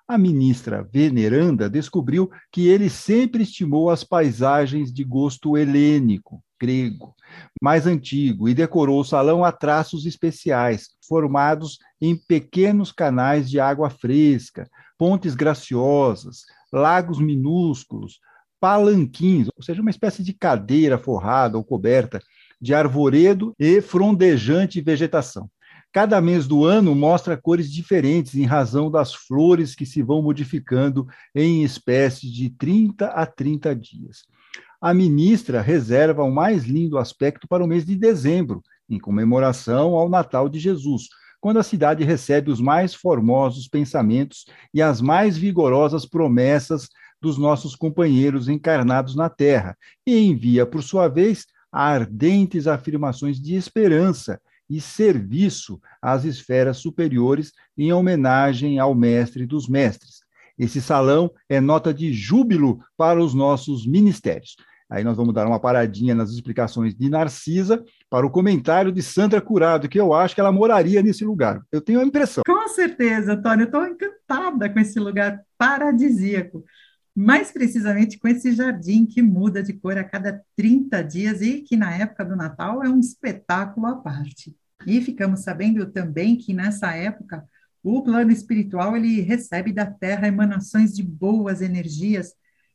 A 0.06 0.18
ministra 0.18 0.86
veneranda 0.92 1.68
descobriu 1.68 2.30
que 2.52 2.68
ele 2.68 2.90
sempre 2.90 3.42
estimou 3.42 3.88
as 3.88 4.04
paisagens 4.04 4.92
de 4.92 5.02
gosto 5.02 5.56
helênico, 5.56 6.43
grego, 6.60 7.14
mais 7.60 7.86
antigo, 7.86 8.48
e 8.48 8.54
decorou 8.54 9.00
o 9.00 9.04
salão 9.04 9.44
a 9.44 9.52
traços 9.52 10.06
especiais, 10.06 10.90
formados 11.06 11.78
em 12.00 12.16
pequenos 12.16 12.92
canais 12.92 13.50
de 13.50 13.60
água 13.60 13.90
fresca, 13.90 14.68
pontes 14.98 15.34
graciosas, 15.34 16.42
lagos 16.72 17.18
minúsculos, 17.18 18.20
palanquins, 18.60 19.48
ou 19.56 19.62
seja, 19.62 19.82
uma 19.82 19.90
espécie 19.90 20.22
de 20.22 20.32
cadeira 20.32 20.96
forrada 20.96 21.58
ou 21.58 21.64
coberta 21.64 22.20
de 22.60 22.72
arvoredo 22.74 23.54
e 23.58 23.80
frondejante 23.80 24.80
vegetação. 24.80 25.50
Cada 25.92 26.20
mês 26.20 26.48
do 26.48 26.64
ano 26.64 26.92
mostra 26.92 27.36
cores 27.36 27.70
diferentes 27.70 28.34
em 28.34 28.42
razão 28.42 28.90
das 28.90 29.14
flores 29.14 29.76
que 29.76 29.86
se 29.86 30.02
vão 30.02 30.20
modificando 30.20 31.06
em 31.32 31.62
espécies 31.62 32.32
de 32.32 32.50
30 32.50 33.06
a 33.06 33.24
30 33.24 33.76
dias. 33.76 34.24
A 34.84 34.92
ministra 34.92 35.62
reserva 35.62 36.22
o 36.24 36.30
mais 36.30 36.64
lindo 36.64 36.98
aspecto 36.98 37.48
para 37.48 37.64
o 37.64 37.66
mês 37.66 37.86
de 37.86 37.96
dezembro, 37.96 38.62
em 38.86 38.98
comemoração 38.98 39.94
ao 39.94 40.10
Natal 40.10 40.46
de 40.46 40.58
Jesus, 40.58 41.04
quando 41.40 41.58
a 41.58 41.62
cidade 41.62 42.04
recebe 42.04 42.50
os 42.50 42.60
mais 42.60 42.94
formosos 42.94 43.66
pensamentos 43.66 44.44
e 44.74 44.82
as 44.82 45.00
mais 45.00 45.38
vigorosas 45.38 46.04
promessas 46.04 46.90
dos 47.18 47.38
nossos 47.38 47.74
companheiros 47.74 48.46
encarnados 48.46 49.16
na 49.16 49.30
terra, 49.30 49.74
e 50.06 50.18
envia, 50.18 50.66
por 50.66 50.82
sua 50.82 51.08
vez, 51.08 51.46
ardentes 51.72 52.66
afirmações 52.66 53.40
de 53.40 53.54
esperança 53.54 54.38
e 54.68 54.82
serviço 54.82 55.80
às 56.02 56.24
esferas 56.24 56.76
superiores 56.76 57.52
em 57.74 57.90
homenagem 57.90 58.78
ao 58.78 58.94
mestre 58.94 59.46
dos 59.46 59.66
mestres. 59.66 60.22
Esse 60.58 60.82
salão 60.82 61.30
é 61.48 61.58
nota 61.58 61.92
de 61.92 62.12
júbilo 62.12 62.80
para 62.98 63.18
os 63.18 63.32
nossos 63.32 63.86
ministérios. 63.86 64.56
Aí 64.94 65.02
nós 65.02 65.16
vamos 65.16 65.34
dar 65.34 65.44
uma 65.44 65.58
paradinha 65.58 66.14
nas 66.14 66.30
explicações 66.30 66.94
de 66.94 67.10
Narcisa 67.10 67.84
para 68.08 68.24
o 68.24 68.30
comentário 68.30 68.92
de 68.92 69.02
Sandra 69.02 69.40
Curado, 69.40 69.88
que 69.88 69.98
eu 69.98 70.14
acho 70.14 70.36
que 70.36 70.40
ela 70.40 70.52
moraria 70.52 71.02
nesse 71.02 71.24
lugar. 71.24 71.60
Eu 71.72 71.80
tenho 71.80 71.98
a 71.98 72.04
impressão. 72.04 72.44
Com 72.46 72.68
certeza, 72.68 73.32
Antônio, 73.32 73.64
estou 73.64 73.84
encantada 73.84 74.70
com 74.70 74.78
esse 74.78 75.00
lugar 75.00 75.42
paradisíaco. 75.58 76.64
Mais 77.12 77.50
precisamente 77.50 78.20
com 78.20 78.28
esse 78.28 78.52
jardim 78.52 79.04
que 79.04 79.20
muda 79.20 79.64
de 79.64 79.72
cor 79.72 79.98
a 79.98 80.04
cada 80.04 80.40
30 80.56 81.02
dias 81.02 81.42
e 81.42 81.62
que 81.62 81.76
na 81.76 81.92
época 81.92 82.24
do 82.24 82.36
Natal 82.36 82.80
é 82.84 82.88
um 82.88 83.00
espetáculo 83.00 83.88
à 83.88 83.96
parte. 83.96 84.54
E 84.86 85.00
ficamos 85.00 85.40
sabendo 85.40 85.86
também 85.86 86.36
que 86.36 86.54
nessa 86.54 86.94
época 86.94 87.42
o 87.82 88.00
plano 88.00 88.30
espiritual 88.30 88.96
ele 88.96 89.20
recebe 89.22 89.72
da 89.72 89.86
Terra 89.86 90.28
emanações 90.28 90.94
de 90.94 91.02
boas 91.02 91.60
energias, 91.60 92.32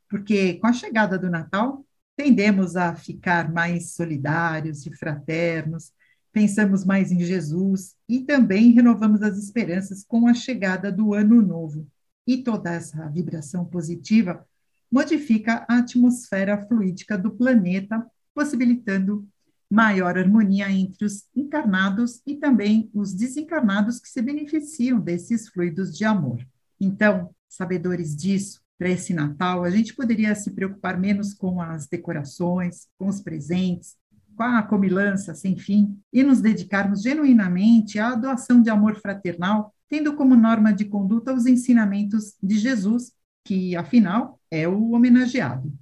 porque 0.10 0.56
com 0.56 0.68
a 0.68 0.74
chegada 0.74 1.18
do 1.18 1.30
Natal 1.30 1.86
tendemos 2.20 2.76
a 2.76 2.94
ficar 2.94 3.50
mais 3.50 3.92
solidários 3.92 4.86
e 4.86 4.92
fraternos, 4.92 5.94
pensamos 6.34 6.84
mais 6.84 7.14
em 7.14 7.22
Jesus 7.22 7.96
e 8.10 8.20
também 8.20 8.72
renovamos 8.74 9.22
as 9.22 9.38
esperanças 9.38 10.04
com 10.04 10.28
a 10.28 10.34
chegada 10.34 10.92
do 10.92 11.14
Ano 11.14 11.42
Novo. 11.42 11.88
E 12.28 12.44
toda 12.44 12.74
essa 12.74 13.08
vibração 13.08 13.64
positiva 13.64 14.46
modifica 14.92 15.66
a 15.70 15.78
atmosfera 15.78 16.58
fluídica 16.68 17.18
do 17.18 17.32
planeta, 17.32 18.06
possibilitando 18.36 19.26
maior 19.70 20.18
harmonia 20.18 20.70
entre 20.70 21.06
os 21.06 21.26
encarnados 21.34 22.22
e 22.28 22.36
também 22.36 22.92
os 22.94 23.14
desencarnados 23.14 23.98
que 23.98 24.10
se 24.10 24.22
beneficiam 24.22 25.00
desses 25.00 25.48
fluidos 25.48 25.98
de 25.98 26.04
amor. 26.04 26.46
Então, 26.82 27.34
sabedores 27.48 28.14
disso, 28.14 28.60
para 28.80 28.90
esse 28.90 29.14
Natal, 29.14 29.66
a 29.66 29.70
gente 29.70 29.94
poderia 29.94 30.34
se 30.34 30.52
preocupar 30.52 30.98
menos 30.98 31.34
com 31.34 31.62
as 31.62 31.86
decorações, 31.86 32.88
com 32.98 33.08
os 33.10 33.20
presentes, 33.20 33.98
com 34.38 34.44
a 34.44 34.64
comilança 34.64 35.36
sem 35.36 35.58
fim 35.58 36.00
e 36.14 36.24
nos 36.24 36.40
dedicarmos 36.40 37.02
genuinamente 37.02 38.00
à 38.00 38.16
doação 38.16 38.62
de 38.62 38.70
amor 38.70 38.96
fraternal, 38.96 39.76
tendo 39.90 40.16
como 40.16 40.34
norma 40.34 40.72
de 40.72 40.86
conduta 40.86 41.34
os 41.34 41.46
ensinamentos 41.46 42.36
de 42.42 42.58
Jesus, 42.58 43.12
que, 43.44 43.76
afinal, 43.76 44.40
é 44.50 44.66
o 44.66 44.92
homenageado. 44.92 45.74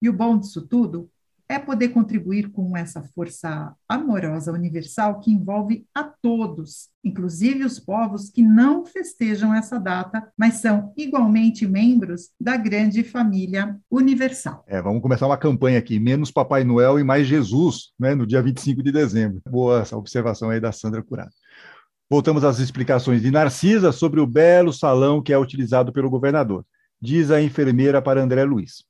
E 0.00 0.08
o 0.08 0.12
bom 0.14 0.38
disso 0.38 0.66
tudo 0.66 1.10
é 1.48 1.58
poder 1.58 1.88
contribuir 1.90 2.50
com 2.50 2.76
essa 2.76 3.02
força 3.14 3.72
amorosa 3.88 4.52
universal 4.52 5.20
que 5.20 5.30
envolve 5.30 5.86
a 5.94 6.02
todos, 6.02 6.88
inclusive 7.04 7.64
os 7.64 7.78
povos 7.78 8.30
que 8.30 8.42
não 8.42 8.84
festejam 8.84 9.54
essa 9.54 9.78
data, 9.78 10.26
mas 10.36 10.54
são 10.54 10.92
igualmente 10.96 11.66
membros 11.66 12.30
da 12.40 12.56
grande 12.56 13.04
família 13.04 13.76
universal. 13.90 14.64
É, 14.66 14.82
vamos 14.82 15.02
começar 15.02 15.26
uma 15.26 15.36
campanha 15.36 15.78
aqui, 15.78 16.00
menos 16.00 16.30
Papai 16.30 16.64
Noel 16.64 16.98
e 16.98 17.04
mais 17.04 17.26
Jesus, 17.26 17.92
né, 17.98 18.14
no 18.14 18.26
dia 18.26 18.42
25 18.42 18.82
de 18.82 18.90
dezembro. 18.90 19.40
Boa 19.48 19.80
essa 19.80 19.96
observação 19.96 20.50
aí 20.50 20.60
da 20.60 20.72
Sandra 20.72 21.02
Curado. 21.02 21.30
Voltamos 22.08 22.44
às 22.44 22.58
explicações 22.60 23.20
de 23.20 23.30
Narcisa 23.30 23.90
sobre 23.90 24.20
o 24.20 24.26
belo 24.26 24.72
salão 24.72 25.20
que 25.20 25.32
é 25.32 25.38
utilizado 25.38 25.92
pelo 25.92 26.10
governador. 26.10 26.64
Diz 27.00 27.30
a 27.30 27.42
enfermeira 27.42 28.00
para 28.00 28.22
André 28.22 28.44
Luiz. 28.44 28.84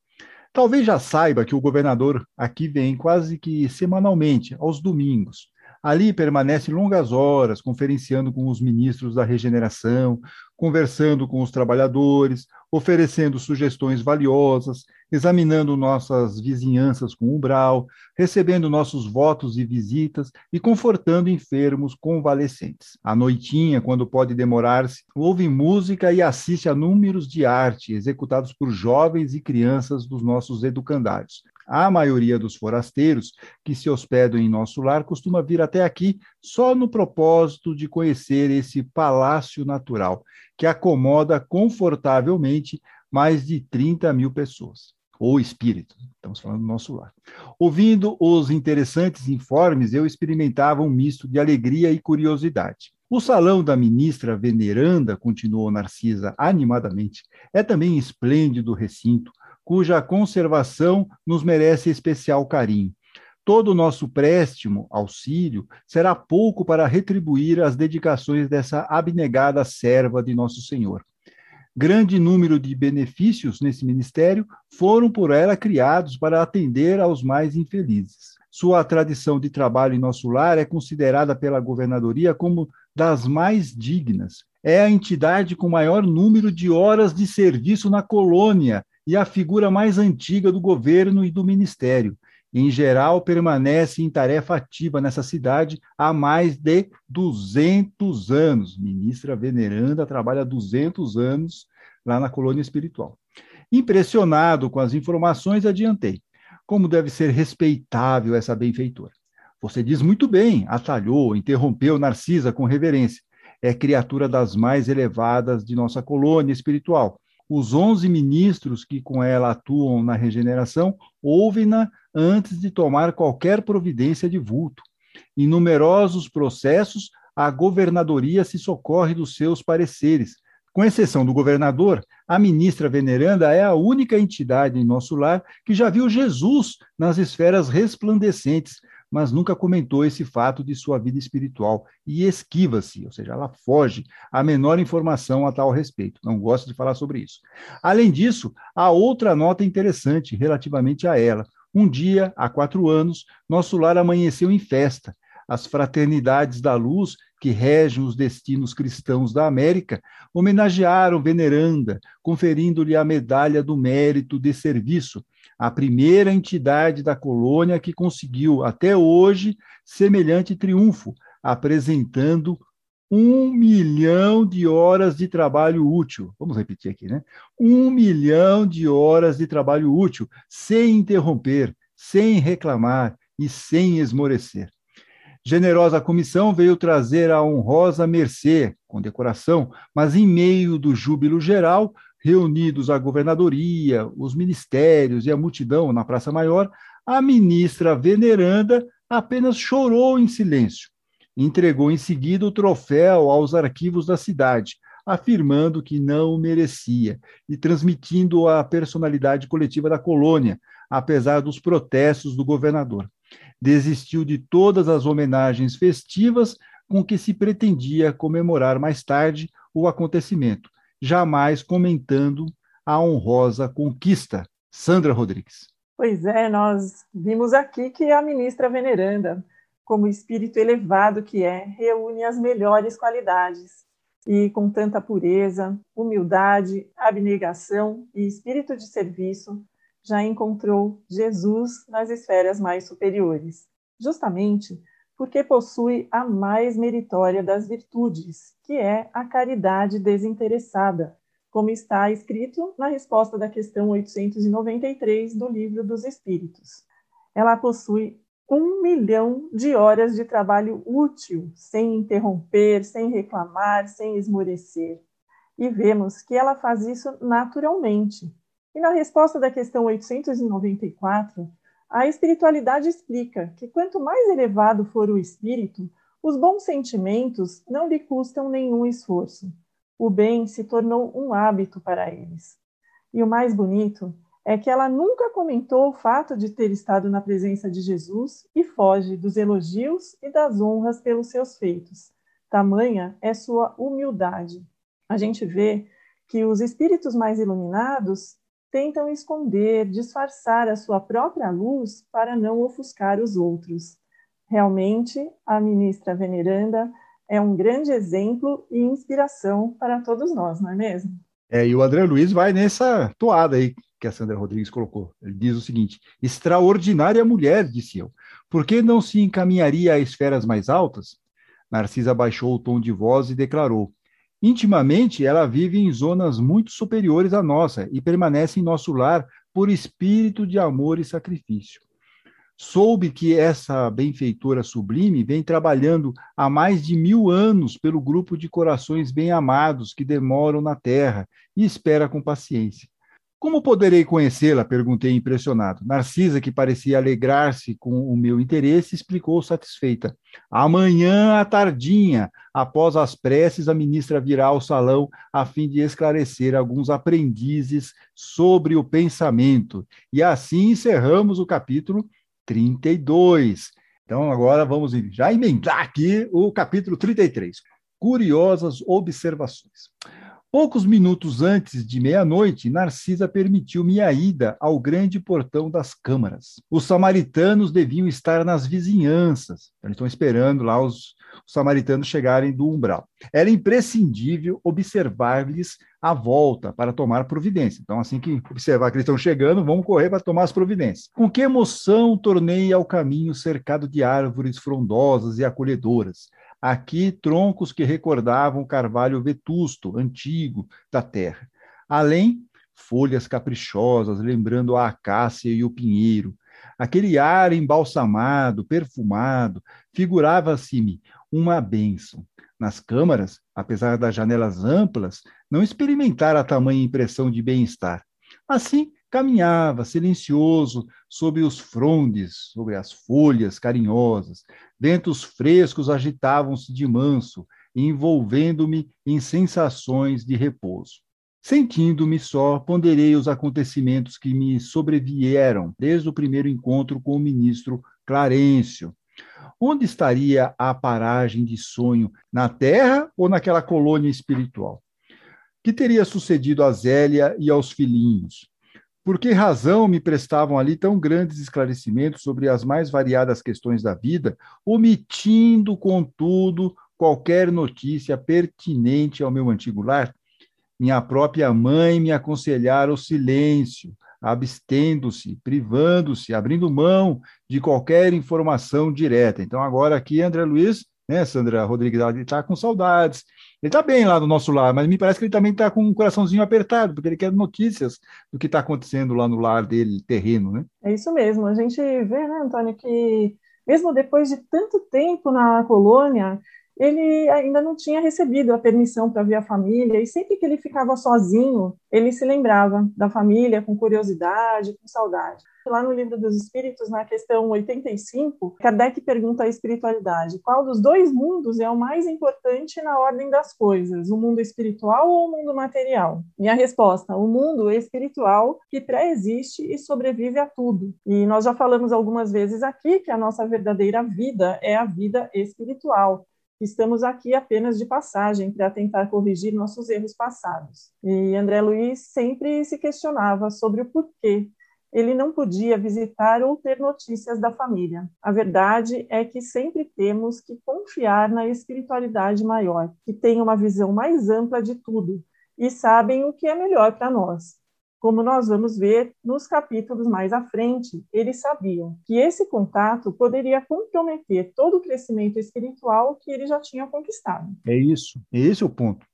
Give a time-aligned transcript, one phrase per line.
[0.57, 5.51] Talvez já saiba que o governador aqui vem quase que semanalmente, aos domingos.
[5.83, 10.19] Ali permanece longas horas, conferenciando com os ministros da regeneração,
[10.57, 17.87] conversando com os trabalhadores, oferecendo sugestões valiosas, examinando nossas vizinhanças com umbral,
[18.17, 22.99] recebendo nossos votos e visitas e confortando enfermos convalescentes.
[23.03, 28.71] À noitinha, quando pode demorar-se, ouve música e assiste a números de arte executados por
[28.71, 31.43] jovens e crianças dos nossos educandários.
[31.69, 33.33] A maioria dos forasteiros
[33.65, 38.51] que se hospedam em nosso lar costuma vir até aqui só no propósito de conhecer
[38.51, 40.25] esse palácio natural,
[40.57, 47.13] que acomoda confortavelmente mais de 30 mil pessoas ou espírito, estamos falando do nosso lar.
[47.59, 52.93] Ouvindo os interessantes informes, eu experimentava um misto de alegria e curiosidade.
[53.09, 57.23] O salão da ministra veneranda, continuou Narcisa animadamente,
[57.55, 59.31] é também esplêndido recinto,
[59.65, 62.93] cuja conservação nos merece especial carinho.
[63.45, 70.35] Todo o nosso préstimo, auxílio, será pouco para retribuir as dedicações dessa abnegada serva de
[70.35, 71.05] Nosso Senhor.
[71.79, 74.47] Grande número de benefícios nesse ministério
[74.79, 78.37] foram por ela criados para atender aos mais infelizes.
[78.51, 84.45] Sua tradição de trabalho em nosso lar é considerada pela governadoria como das mais dignas.
[84.65, 89.71] É a entidade com maior número de horas de serviço na colônia e a figura
[89.71, 92.17] mais antiga do governo e do ministério.
[92.59, 98.79] Em geral, permanece em tarefa ativa nessa cidade há mais de 200 anos.
[98.79, 101.67] Ministra Veneranda trabalha há 200 anos
[102.03, 103.19] lá na colônia espiritual.
[103.71, 106.23] Impressionado com as informações, adiantei.
[106.65, 109.13] Como deve ser respeitável essa benfeitora.
[109.61, 113.21] Você diz muito bem, atalhou, interrompeu Narcisa com reverência.
[113.61, 117.21] É criatura das mais elevadas de nossa colônia espiritual.
[117.49, 124.27] Os onze ministros que com ela atuam na regeneração ouvem-na antes de tomar qualquer providência
[124.27, 124.83] de vulto.
[125.37, 130.37] Em numerosos processos, a governadoria se socorre dos seus pareceres.
[130.73, 135.75] Com exceção do governador, a ministra veneranda é a única entidade em nosso lar que
[135.75, 138.81] já viu Jesus nas esferas resplandecentes,
[139.11, 144.05] mas nunca comentou esse fato de sua vida espiritual e esquiva-se, ou seja, ela foge
[144.33, 146.21] a menor informação a tal respeito.
[146.25, 147.41] Não gosta de falar sobre isso.
[147.83, 151.47] Além disso, há outra nota interessante relativamente a ela.
[151.79, 155.15] Um dia, há quatro anos, nosso lar amanheceu em festa.
[155.47, 160.01] As fraternidades da luz que regem os destinos cristãos da América,
[160.33, 165.23] homenagearam Veneranda, conferindo-lhe a medalha do mérito de serviço,
[165.59, 169.55] a primeira entidade da colônia que conseguiu, até hoje,
[169.85, 172.59] semelhante triunfo, apresentando
[173.11, 176.35] um milhão de horas de trabalho útil.
[176.39, 177.23] Vamos repetir aqui, né?
[177.59, 184.71] Um milhão de horas de trabalho útil, sem interromper, sem reclamar e sem esmorecer.
[185.45, 191.95] Generosa comissão veio trazer a honrosa mercê, com decoração, mas em meio do júbilo geral,
[192.19, 196.69] reunidos a governadoria, os ministérios e a multidão na Praça Maior,
[197.07, 200.89] a ministra veneranda apenas chorou em silêncio.
[201.37, 207.57] Entregou em seguida o troféu aos arquivos da cidade, afirmando que não o merecia e
[207.57, 213.09] transmitindo a personalidade coletiva da colônia, apesar dos protestos do governador
[213.61, 216.57] desistiu de todas as homenagens festivas
[216.89, 220.71] com que se pretendia comemorar mais tarde o acontecimento,
[221.01, 222.47] jamais comentando
[222.85, 224.45] a honrosa conquista.
[224.71, 225.69] Sandra Rodrigues.
[225.97, 229.43] Pois é, nós vimos aqui que a ministra veneranda,
[229.87, 233.87] como espírito elevado que é, reúne as melhores qualidades
[234.27, 239.65] e com tanta pureza, humildade, abnegação e espírito de serviço,
[240.03, 243.69] já encontrou Jesus nas esferas mais superiores,
[243.99, 244.83] justamente
[245.17, 251.17] porque possui a mais meritória das virtudes, que é a caridade desinteressada,
[251.49, 256.85] como está escrito na resposta da questão 893 do Livro dos Espíritos.
[257.35, 265.01] Ela possui um milhão de horas de trabalho útil, sem interromper, sem reclamar, sem esmorecer.
[265.59, 268.33] E vemos que ela faz isso naturalmente,
[268.77, 271.51] e na resposta da questão 894,
[271.89, 275.91] a espiritualidade explica que quanto mais elevado for o espírito,
[276.23, 279.51] os bons sentimentos não lhe custam nenhum esforço.
[279.99, 282.59] O bem se tornou um hábito para eles.
[283.15, 284.15] E o mais bonito
[284.49, 288.63] é que ela nunca comentou o fato de ter estado na presença de Jesus e
[288.63, 292.13] foge dos elogios e das honras pelos seus feitos.
[292.49, 294.65] Tamanha é sua humildade.
[295.09, 295.89] A gente vê
[296.29, 298.37] que os espíritos mais iluminados
[298.71, 303.99] tentam esconder, disfarçar a sua própria luz para não ofuscar os outros.
[304.49, 306.89] Realmente, a ministra veneranda
[307.29, 311.11] é um grande exemplo e inspiração para todos nós, não é mesmo?
[311.51, 315.15] É, e o André Luiz vai nessa toada aí que a Sandra Rodrigues colocou.
[315.23, 318.13] Ele diz o seguinte: extraordinária mulher, disse eu.
[318.49, 321.19] Por que não se encaminharia a esferas mais altas?
[321.71, 323.93] Narcisa baixou o tom de voz e declarou:
[324.43, 329.71] Intimamente, ela vive em zonas muito superiores à nossa e permanece em nosso lar por
[329.71, 331.81] espírito de amor e sacrifício.
[332.59, 338.49] Soube que essa benfeitora sublime vem trabalhando há mais de mil anos pelo grupo de
[338.49, 342.89] corações bem-amados que demoram na terra e espera com paciência.
[343.39, 344.65] Como poderei conhecê-la?
[344.65, 345.85] perguntei impressionado.
[345.85, 350.17] Narcisa, que parecia alegrar-se com o meu interesse, explicou satisfeita.
[350.51, 356.55] Amanhã à tardinha, após as preces, a ministra virá ao salão a fim de esclarecer
[356.55, 359.87] alguns aprendizes sobre o pensamento.
[360.11, 362.09] E assim encerramos o capítulo
[362.47, 363.71] 32.
[364.07, 367.61] Então, agora vamos já emendar aqui o capítulo 33.
[367.99, 369.91] Curiosas observações.
[370.59, 376.63] Poucos minutos antes de meia-noite, Narcisa permitiu-me a ida ao grande portão das câmaras.
[376.71, 379.71] Os samaritanos deviam estar nas vizinhanças.
[379.85, 381.15] Eles estão esperando lá os,
[381.47, 383.07] os samaritanos chegarem do umbral.
[383.35, 387.83] Era imprescindível observar-lhes a volta para tomar providência.
[387.83, 391.11] Então, assim que observar que eles estão chegando, vamos correr para tomar as providências.
[391.13, 396.29] Com que emoção tornei ao caminho cercado de árvores frondosas e acolhedoras
[396.61, 401.49] Aqui, troncos que recordavam o carvalho vetusto, antigo da terra.
[401.89, 402.43] Além,
[402.75, 406.35] folhas caprichosas, lembrando a acácia e o pinheiro.
[406.79, 409.63] Aquele ar embalsamado, perfumado,
[409.95, 412.27] figurava-se-me uma bênção.
[412.59, 418.03] Nas câmaras, apesar das janelas amplas, não experimentara tamanha impressão de bem-estar.
[418.49, 424.45] Assim, caminhava silencioso sob os frondes, sobre as folhas carinhosas.
[424.79, 431.01] Ventos frescos agitavam-se de manso, envolvendo-me em sensações de repouso.
[431.41, 437.83] Sentindo-me só, ponderei os acontecimentos que me sobrevieram desde o primeiro encontro com o ministro
[438.05, 438.95] Clarencio.
[439.59, 442.13] Onde estaria a paragem de sonho?
[442.31, 444.83] Na terra ou naquela colônia espiritual?
[445.65, 448.55] Que teria sucedido a Zélia e aos filhinhos?
[449.07, 453.95] Por que razão me prestavam ali tão grandes esclarecimentos sobre as mais variadas questões da
[453.95, 460.13] vida, omitindo, contudo, qualquer notícia pertinente ao meu antigo lar?
[460.77, 469.41] Minha própria mãe me aconselhara o silêncio, abstendo-se, privando-se, abrindo mão de qualquer informação direta.
[469.41, 473.23] Então, agora aqui, André Luiz, né, Sandra Rodrigues, está com saudades,
[473.67, 475.83] ele está bem lá do nosso lar, mas me parece que ele também está com
[475.83, 477.99] um coraçãozinho apertado, porque ele quer notícias
[478.33, 480.65] do que está acontecendo lá no lar dele, terreno, né?
[480.85, 481.47] É isso mesmo.
[481.47, 486.41] A gente vê, né, Antônio, que mesmo depois de tanto tempo na colônia,
[486.79, 490.59] ele ainda não tinha recebido a permissão para ver a família, e sempre que ele
[490.59, 495.43] ficava sozinho, ele se lembrava da família com curiosidade, com saudade.
[495.67, 501.13] Lá no Livro dos Espíritos, na questão 85, Kardec pergunta à espiritualidade: qual dos dois
[501.13, 505.53] mundos é o mais importante na ordem das coisas, o mundo espiritual ou o mundo
[505.53, 506.23] material?
[506.39, 510.95] E a resposta: o mundo espiritual que pré-existe e sobrevive a tudo.
[511.05, 515.29] E nós já falamos algumas vezes aqui que a nossa verdadeira vida é a vida
[515.35, 516.25] espiritual
[516.61, 520.93] estamos aqui apenas de passagem para tentar corrigir nossos erros passados.
[521.03, 524.49] E André Luiz sempre se questionava sobre o porquê
[524.97, 528.09] ele não podia visitar ou ter notícias da família.
[528.23, 533.93] A verdade é que sempre temos que confiar na espiritualidade maior, que tem uma visão
[533.93, 535.23] mais ampla de tudo
[535.59, 537.57] e sabem o que é melhor para nós.
[537.99, 543.61] Como nós vamos ver nos capítulos mais à frente, eles sabiam que esse contato poderia
[543.61, 547.49] comprometer todo o crescimento espiritual que ele já tinha conquistado.
[547.67, 549.07] É isso, esse é o ponto.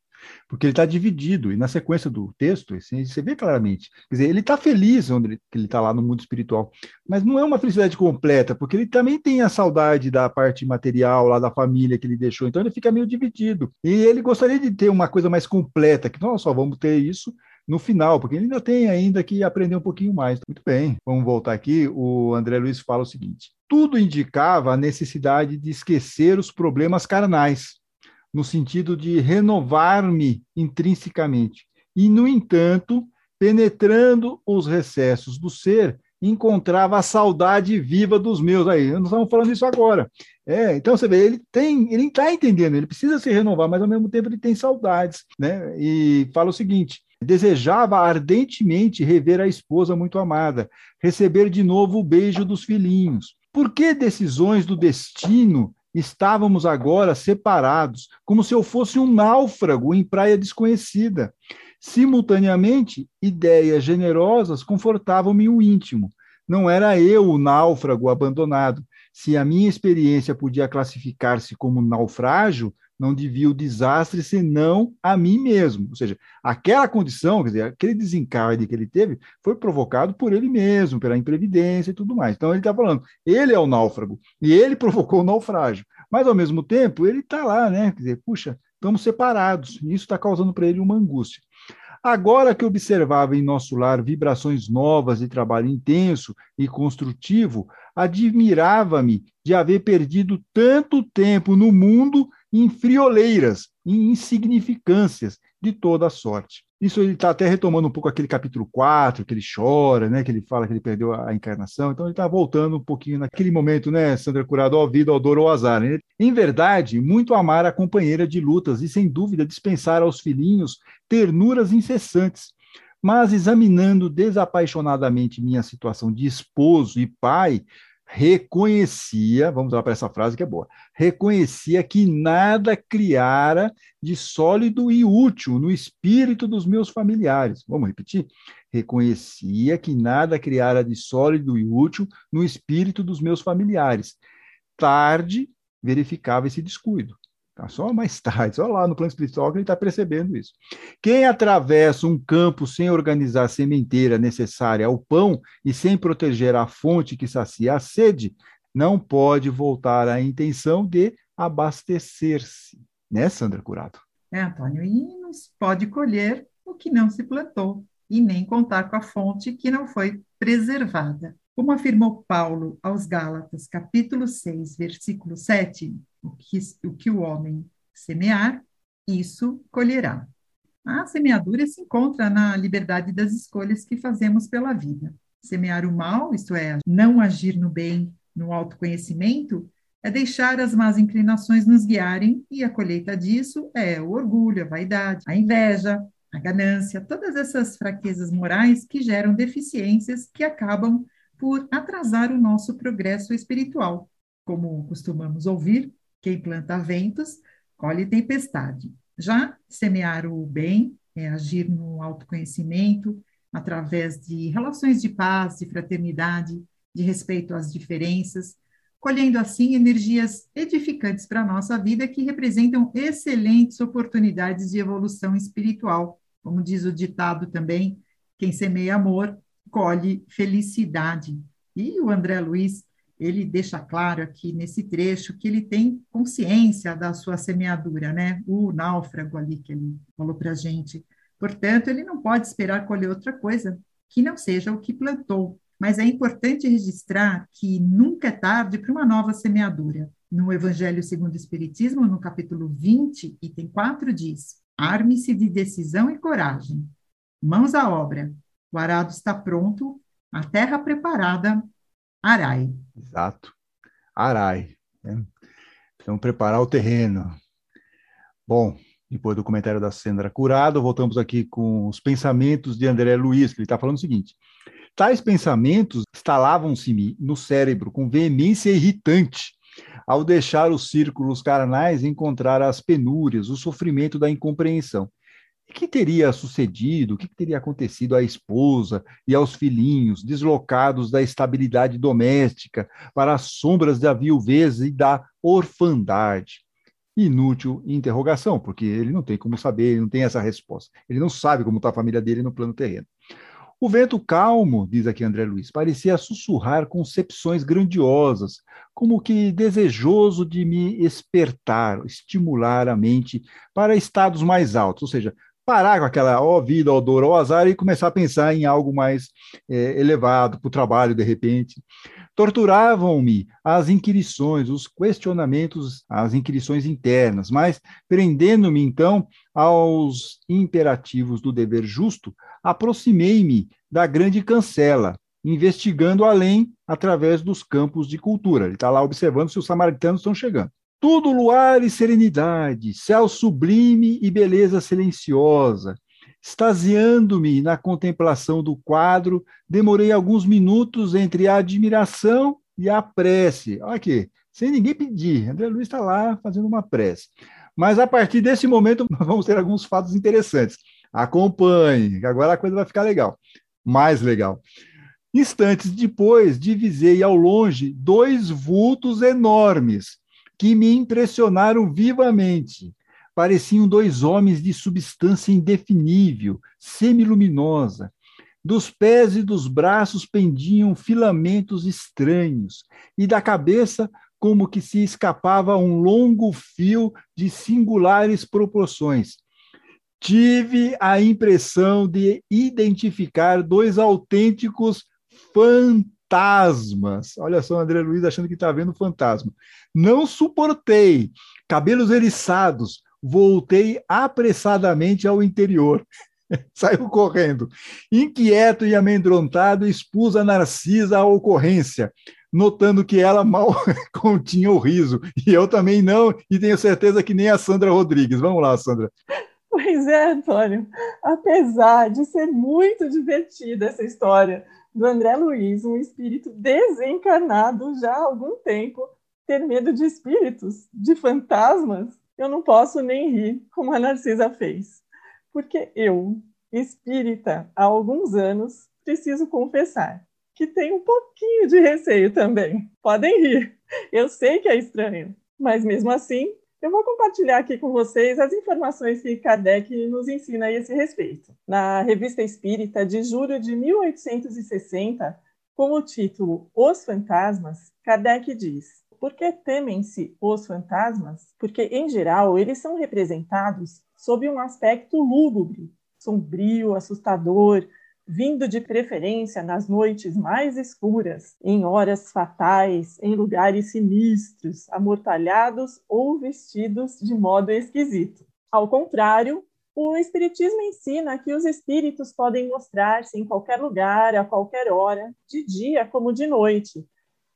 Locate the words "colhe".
207.77-208.07, 229.71-230.25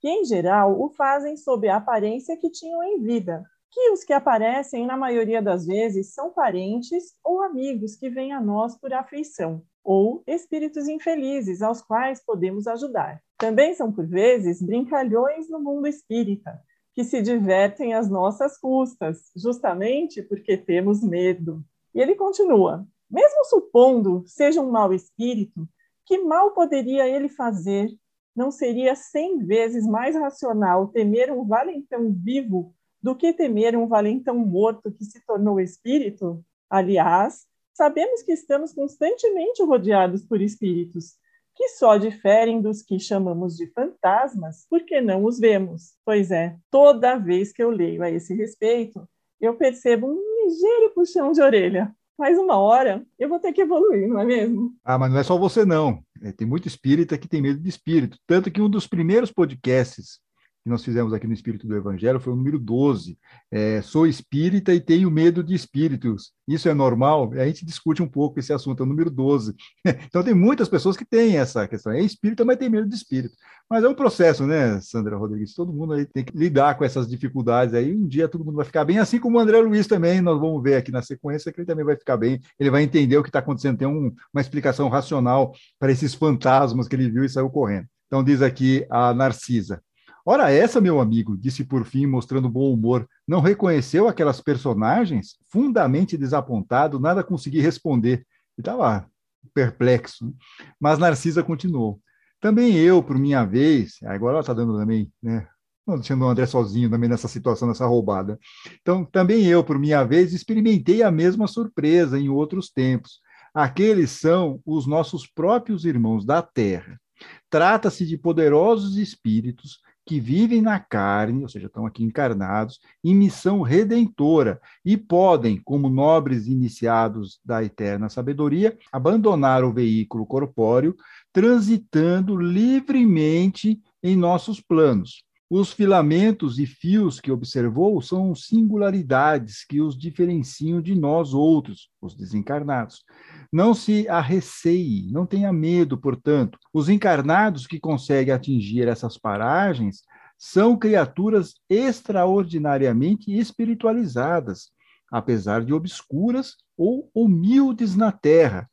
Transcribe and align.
que 0.01 0.09
em 0.09 0.25
geral 0.25 0.79
o 0.79 0.91
fazem 0.91 1.37
sob 1.37 1.67
a 1.69 1.77
aparência 1.77 2.37
que 2.37 2.51
tinham 2.51 2.83
em 2.83 3.01
vida, 3.01 3.43
que 3.71 3.91
os 3.91 4.05
que 4.05 4.13
aparecem, 4.13 4.87
na 4.87 4.97
maioria 4.97 5.41
das 5.41 5.65
vezes, 5.67 6.13
são 6.13 6.31
parentes 6.31 7.15
ou 7.25 7.43
amigos 7.43 7.97
que 7.97 8.11
vêm 8.11 8.33
a 8.33 8.41
nós 8.41 8.77
por 8.77 8.93
afeição 8.93 9.63
ou 9.87 10.25
espíritos 10.27 10.89
infelizes 10.89 11.63
aos 11.63 11.81
quais 11.81 12.21
podemos 12.21 12.67
ajudar. 12.67 13.23
Também 13.39 13.73
são, 13.73 13.93
por 13.93 14.05
vezes, 14.05 14.61
brincalhões 14.61 15.49
no 15.49 15.61
mundo 15.61 15.87
espírita, 15.87 16.61
que 16.93 17.05
se 17.05 17.23
divertem 17.23 17.95
às 17.95 18.11
nossas 18.11 18.59
custas, 18.59 19.31
justamente 19.37 20.23
porque 20.23 20.57
temos 20.57 21.05
medo. 21.05 21.65
E 21.95 22.01
ele 22.01 22.17
continua: 22.17 22.85
mesmo 23.09 23.45
supondo 23.45 24.25
seja 24.27 24.61
um 24.61 24.73
mau 24.73 24.93
espírito, 24.93 25.69
que 26.05 26.19
mal 26.19 26.51
poderia 26.51 27.09
ele 27.09 27.29
fazer? 27.29 27.89
Não 28.35 28.51
seria 28.51 28.97
cem 28.97 29.39
vezes 29.39 29.87
mais 29.87 30.17
racional 30.17 30.89
temer 30.89 31.31
um 31.31 31.47
valentão 31.47 32.13
vivo 32.13 32.75
do 33.01 33.15
que 33.15 33.33
temer 33.33 33.77
um 33.77 33.87
valentão 33.87 34.37
morto 34.37 34.91
que 34.91 35.05
se 35.05 35.25
tornou 35.25 35.61
espírito? 35.61 36.45
Aliás, 36.69 37.47
sabemos 37.77 38.23
que 38.23 38.33
estamos 38.33 38.73
constantemente 38.73 39.63
rodeados 39.63 40.23
por 40.23 40.41
espíritos, 40.41 41.15
que 41.55 41.69
só 41.69 41.97
diferem 41.97 42.61
dos 42.61 42.83
que 42.83 42.99
chamamos 42.99 43.57
de 43.57 43.67
fantasmas 43.69 44.67
porque 44.69 45.01
não 45.01 45.25
os 45.25 45.39
vemos. 45.39 45.95
Pois 46.05 46.31
é, 46.31 46.57
toda 46.71 47.19
vez 47.19 47.53
que 47.53 47.63
eu 47.63 47.71
leio 47.71 48.03
a 48.03 48.11
esse 48.11 48.35
respeito, 48.35 49.07
eu 49.41 49.55
percebo 49.57 50.07
um 50.07 50.45
ligeiro 50.45 50.93
puxão 50.95 51.33
de 51.33 51.43
orelha. 51.43 51.95
Mas 52.19 52.39
uma 52.39 52.57
hora 52.57 53.07
eu 53.19 53.29
vou 53.29 53.39
ter 53.39 53.53
que 53.53 53.61
evoluir, 53.61 54.09
não 54.09 54.19
é 54.19 54.25
mesmo? 54.25 54.75
Ah, 54.83 54.99
mas 54.99 55.13
não 55.13 55.19
é 55.19 55.23
só 55.23 55.37
você, 55.37 55.67
não. 55.67 56.03
É, 56.23 56.33
tem 56.33 56.47
muito 56.47 56.67
espírita 56.67 57.19
que 57.19 57.29
tem 57.29 57.43
medo 57.43 57.61
de 57.61 57.69
espírito. 57.69 58.19
Tanto 58.27 58.51
que 58.51 58.61
um 58.61 58.71
dos 58.71 58.87
primeiros 58.87 59.31
podcasts 59.31 60.19
que 60.67 60.71
nós 60.71 60.85
fizemos 60.85 61.13
aqui 61.13 61.29
no 61.29 61.33
Espírito 61.33 61.65
do 61.65 61.77
Evangelho 61.77 62.19
foi 62.19 62.33
o 62.33 62.37
número 62.37 62.59
12. 62.59 63.17
É, 63.53 63.81
sou 63.83 64.05
espírita 64.05 64.75
e 64.75 64.81
tenho 64.81 65.09
medo 65.09 65.41
de 65.41 65.55
espíritos. 65.55 66.33
Isso 66.49 66.69
é 66.69 66.75
normal? 66.75 67.31
A 67.35 67.47
gente 67.47 67.65
discute 67.65 68.03
um 68.03 68.09
pouco 68.09 68.41
esse 68.41 68.53
assunto, 68.53 68.83
é 68.83 68.85
o 68.85 68.89
número 68.89 69.09
12. 69.09 69.55
Então, 70.09 70.25
tem 70.25 70.35
muitas 70.35 70.69
pessoas 70.69 70.97
que 70.97 71.05
têm 71.05 71.37
essa 71.39 71.69
questão. 71.69 71.93
É 71.93 72.01
espírita, 72.01 72.45
mas 72.45 72.57
tem 72.57 72.69
medo 72.69 72.89
de 72.89 72.97
espírito. 72.97 73.37
Mas 73.71 73.85
é 73.85 73.89
um 73.89 73.95
processo, 73.95 74.45
né, 74.45 74.81
Sandra 74.81 75.17
Rodrigues? 75.17 75.55
Todo 75.55 75.73
mundo 75.73 75.93
aí 75.93 76.05
tem 76.05 76.25
que 76.25 76.37
lidar 76.37 76.77
com 76.77 76.85
essas 76.85 77.07
dificuldades 77.07 77.73
aí. 77.73 77.95
Um 77.95 78.09
dia 78.09 78.27
todo 78.27 78.45
mundo 78.45 78.57
vai 78.57 78.65
ficar 78.65 78.85
bem, 78.85 78.99
assim 78.99 79.21
como 79.21 79.39
o 79.39 79.41
André 79.41 79.61
Luiz 79.61 79.87
também. 79.87 80.21
Nós 80.21 80.41
vamos 80.41 80.61
ver 80.63 80.77
aqui 80.77 80.91
na 80.91 81.03
sequência 81.03 81.53
que 81.53 81.61
ele 81.61 81.67
também 81.67 81.85
vai 81.85 81.97
ficar 81.97 82.17
bem. 82.17 82.41
Ele 82.59 82.71
vai 82.71 82.83
entender 82.83 83.17
o 83.17 83.23
que 83.23 83.29
está 83.29 83.39
acontecendo, 83.39 83.79
tem 83.79 83.87
um, 83.87 84.13
uma 84.33 84.41
explicação 84.41 84.89
racional 84.89 85.53
para 85.79 85.93
esses 85.93 86.13
fantasmas 86.13 86.89
que 86.89 86.97
ele 86.97 87.09
viu 87.09 87.25
e 87.25 87.29
saiu 87.29 87.49
correndo. 87.51 87.87
Então, 88.09 88.25
diz 88.25 88.43
aqui 88.43 88.85
a 88.91 89.15
Narcisa. 89.15 89.81
Ora, 90.29 90.51
essa, 90.51 90.81
meu 90.81 91.01
amigo, 91.01 91.37
disse 91.37 91.65
por 91.65 91.85
fim, 91.85 92.05
mostrando 92.05 92.49
bom 92.49 92.73
humor, 92.73 93.09
não 93.29 93.41
reconheceu 93.41 94.09
aquelas 94.09 94.41
personagens? 94.41 95.37
Fundamente 95.49 96.17
desapontado, 96.17 96.99
nada 96.99 97.23
consegui 97.23 97.61
responder. 97.61 98.27
E 98.59 98.61
estava 98.61 99.09
perplexo. 99.55 100.35
Mas 100.81 100.99
Narcisa 100.99 101.45
continuou. 101.45 102.01
Também 102.41 102.75
eu, 102.75 103.05
por 103.05 103.17
minha 103.17 103.45
vez, 103.45 103.99
agora 104.03 104.33
ela 104.33 104.41
está 104.41 104.53
dando 104.53 104.77
também, 104.77 105.13
né? 105.23 105.47
Não 105.87 105.95
deixando 105.95 106.25
o 106.25 106.29
André 106.29 106.45
sozinho 106.45 106.91
também 106.91 107.09
nessa 107.09 107.29
situação, 107.29 107.69
nessa 107.69 107.87
roubada. 107.87 108.37
Então, 108.83 109.05
também 109.05 109.47
eu, 109.47 109.63
por 109.63 109.79
minha 109.79 110.03
vez, 110.03 110.33
experimentei 110.33 111.05
a 111.05 111.11
mesma 111.13 111.47
surpresa 111.47 112.19
em 112.19 112.29
outros 112.29 112.69
tempos. 112.69 113.21
Aqueles 113.55 114.11
são 114.11 114.61
os 114.67 114.89
nossos 114.89 115.25
próprios 115.25 115.85
irmãos 115.85 116.27
da 116.27 116.43
terra. 116.43 117.01
Trata-se 117.49 118.05
de 118.05 118.19
poderosos 118.19 118.97
espíritos 118.97 119.79
que 120.07 120.21
vivem 120.21 120.63
na 120.63 120.79
carne, 120.79 121.43
ou 121.43 121.49
seja, 121.49 121.67
estão 121.67 121.85
aqui 121.85 122.05
encarnados, 122.05 122.79
em 123.03 123.13
missão 123.13 123.61
redentora 123.61 124.61
e 124.85 124.97
podem, 124.97 125.61
como 125.65 125.89
nobres 125.89 126.47
iniciados 126.47 127.41
da 127.45 127.65
eterna 127.65 128.09
sabedoria, 128.09 128.79
abandonar 128.93 129.65
o 129.65 129.73
veículo 129.73 130.25
corpóreo, 130.25 130.95
transitando 131.33 132.37
livremente 132.37 133.81
em 134.01 134.17
nossos 134.17 134.61
planos. 134.61 135.25
Os 135.49 135.73
filamentos 135.73 136.59
e 136.59 136.67
fios 136.67 137.21
que 137.21 137.31
observou 137.31 138.03
são 138.03 138.35
singularidades 138.35 139.65
que 139.65 139.81
os 139.81 139.97
diferenciam 139.97 140.83
de 140.83 140.99
nós 140.99 141.33
outros, 141.33 141.89
os 142.03 142.17
desencarnados. 142.17 143.05
Não 143.53 143.73
se 143.73 144.09
arreceie, 144.09 145.09
não 145.13 145.25
tenha 145.25 145.53
medo, 145.53 145.97
portanto. 145.97 146.59
Os 146.75 146.89
encarnados 146.89 147.65
que 147.65 147.79
conseguem 147.79 148.35
atingir 148.35 148.89
essas 148.89 149.17
paragens 149.17 150.03
são 150.37 150.77
criaturas 150.77 151.55
extraordinariamente 151.71 153.31
espiritualizadas, 153.31 154.71
apesar 155.13 155.65
de 155.65 155.73
obscuras 155.73 156.57
ou 156.77 157.09
humildes 157.15 157.95
na 157.95 158.11
terra. 158.11 158.69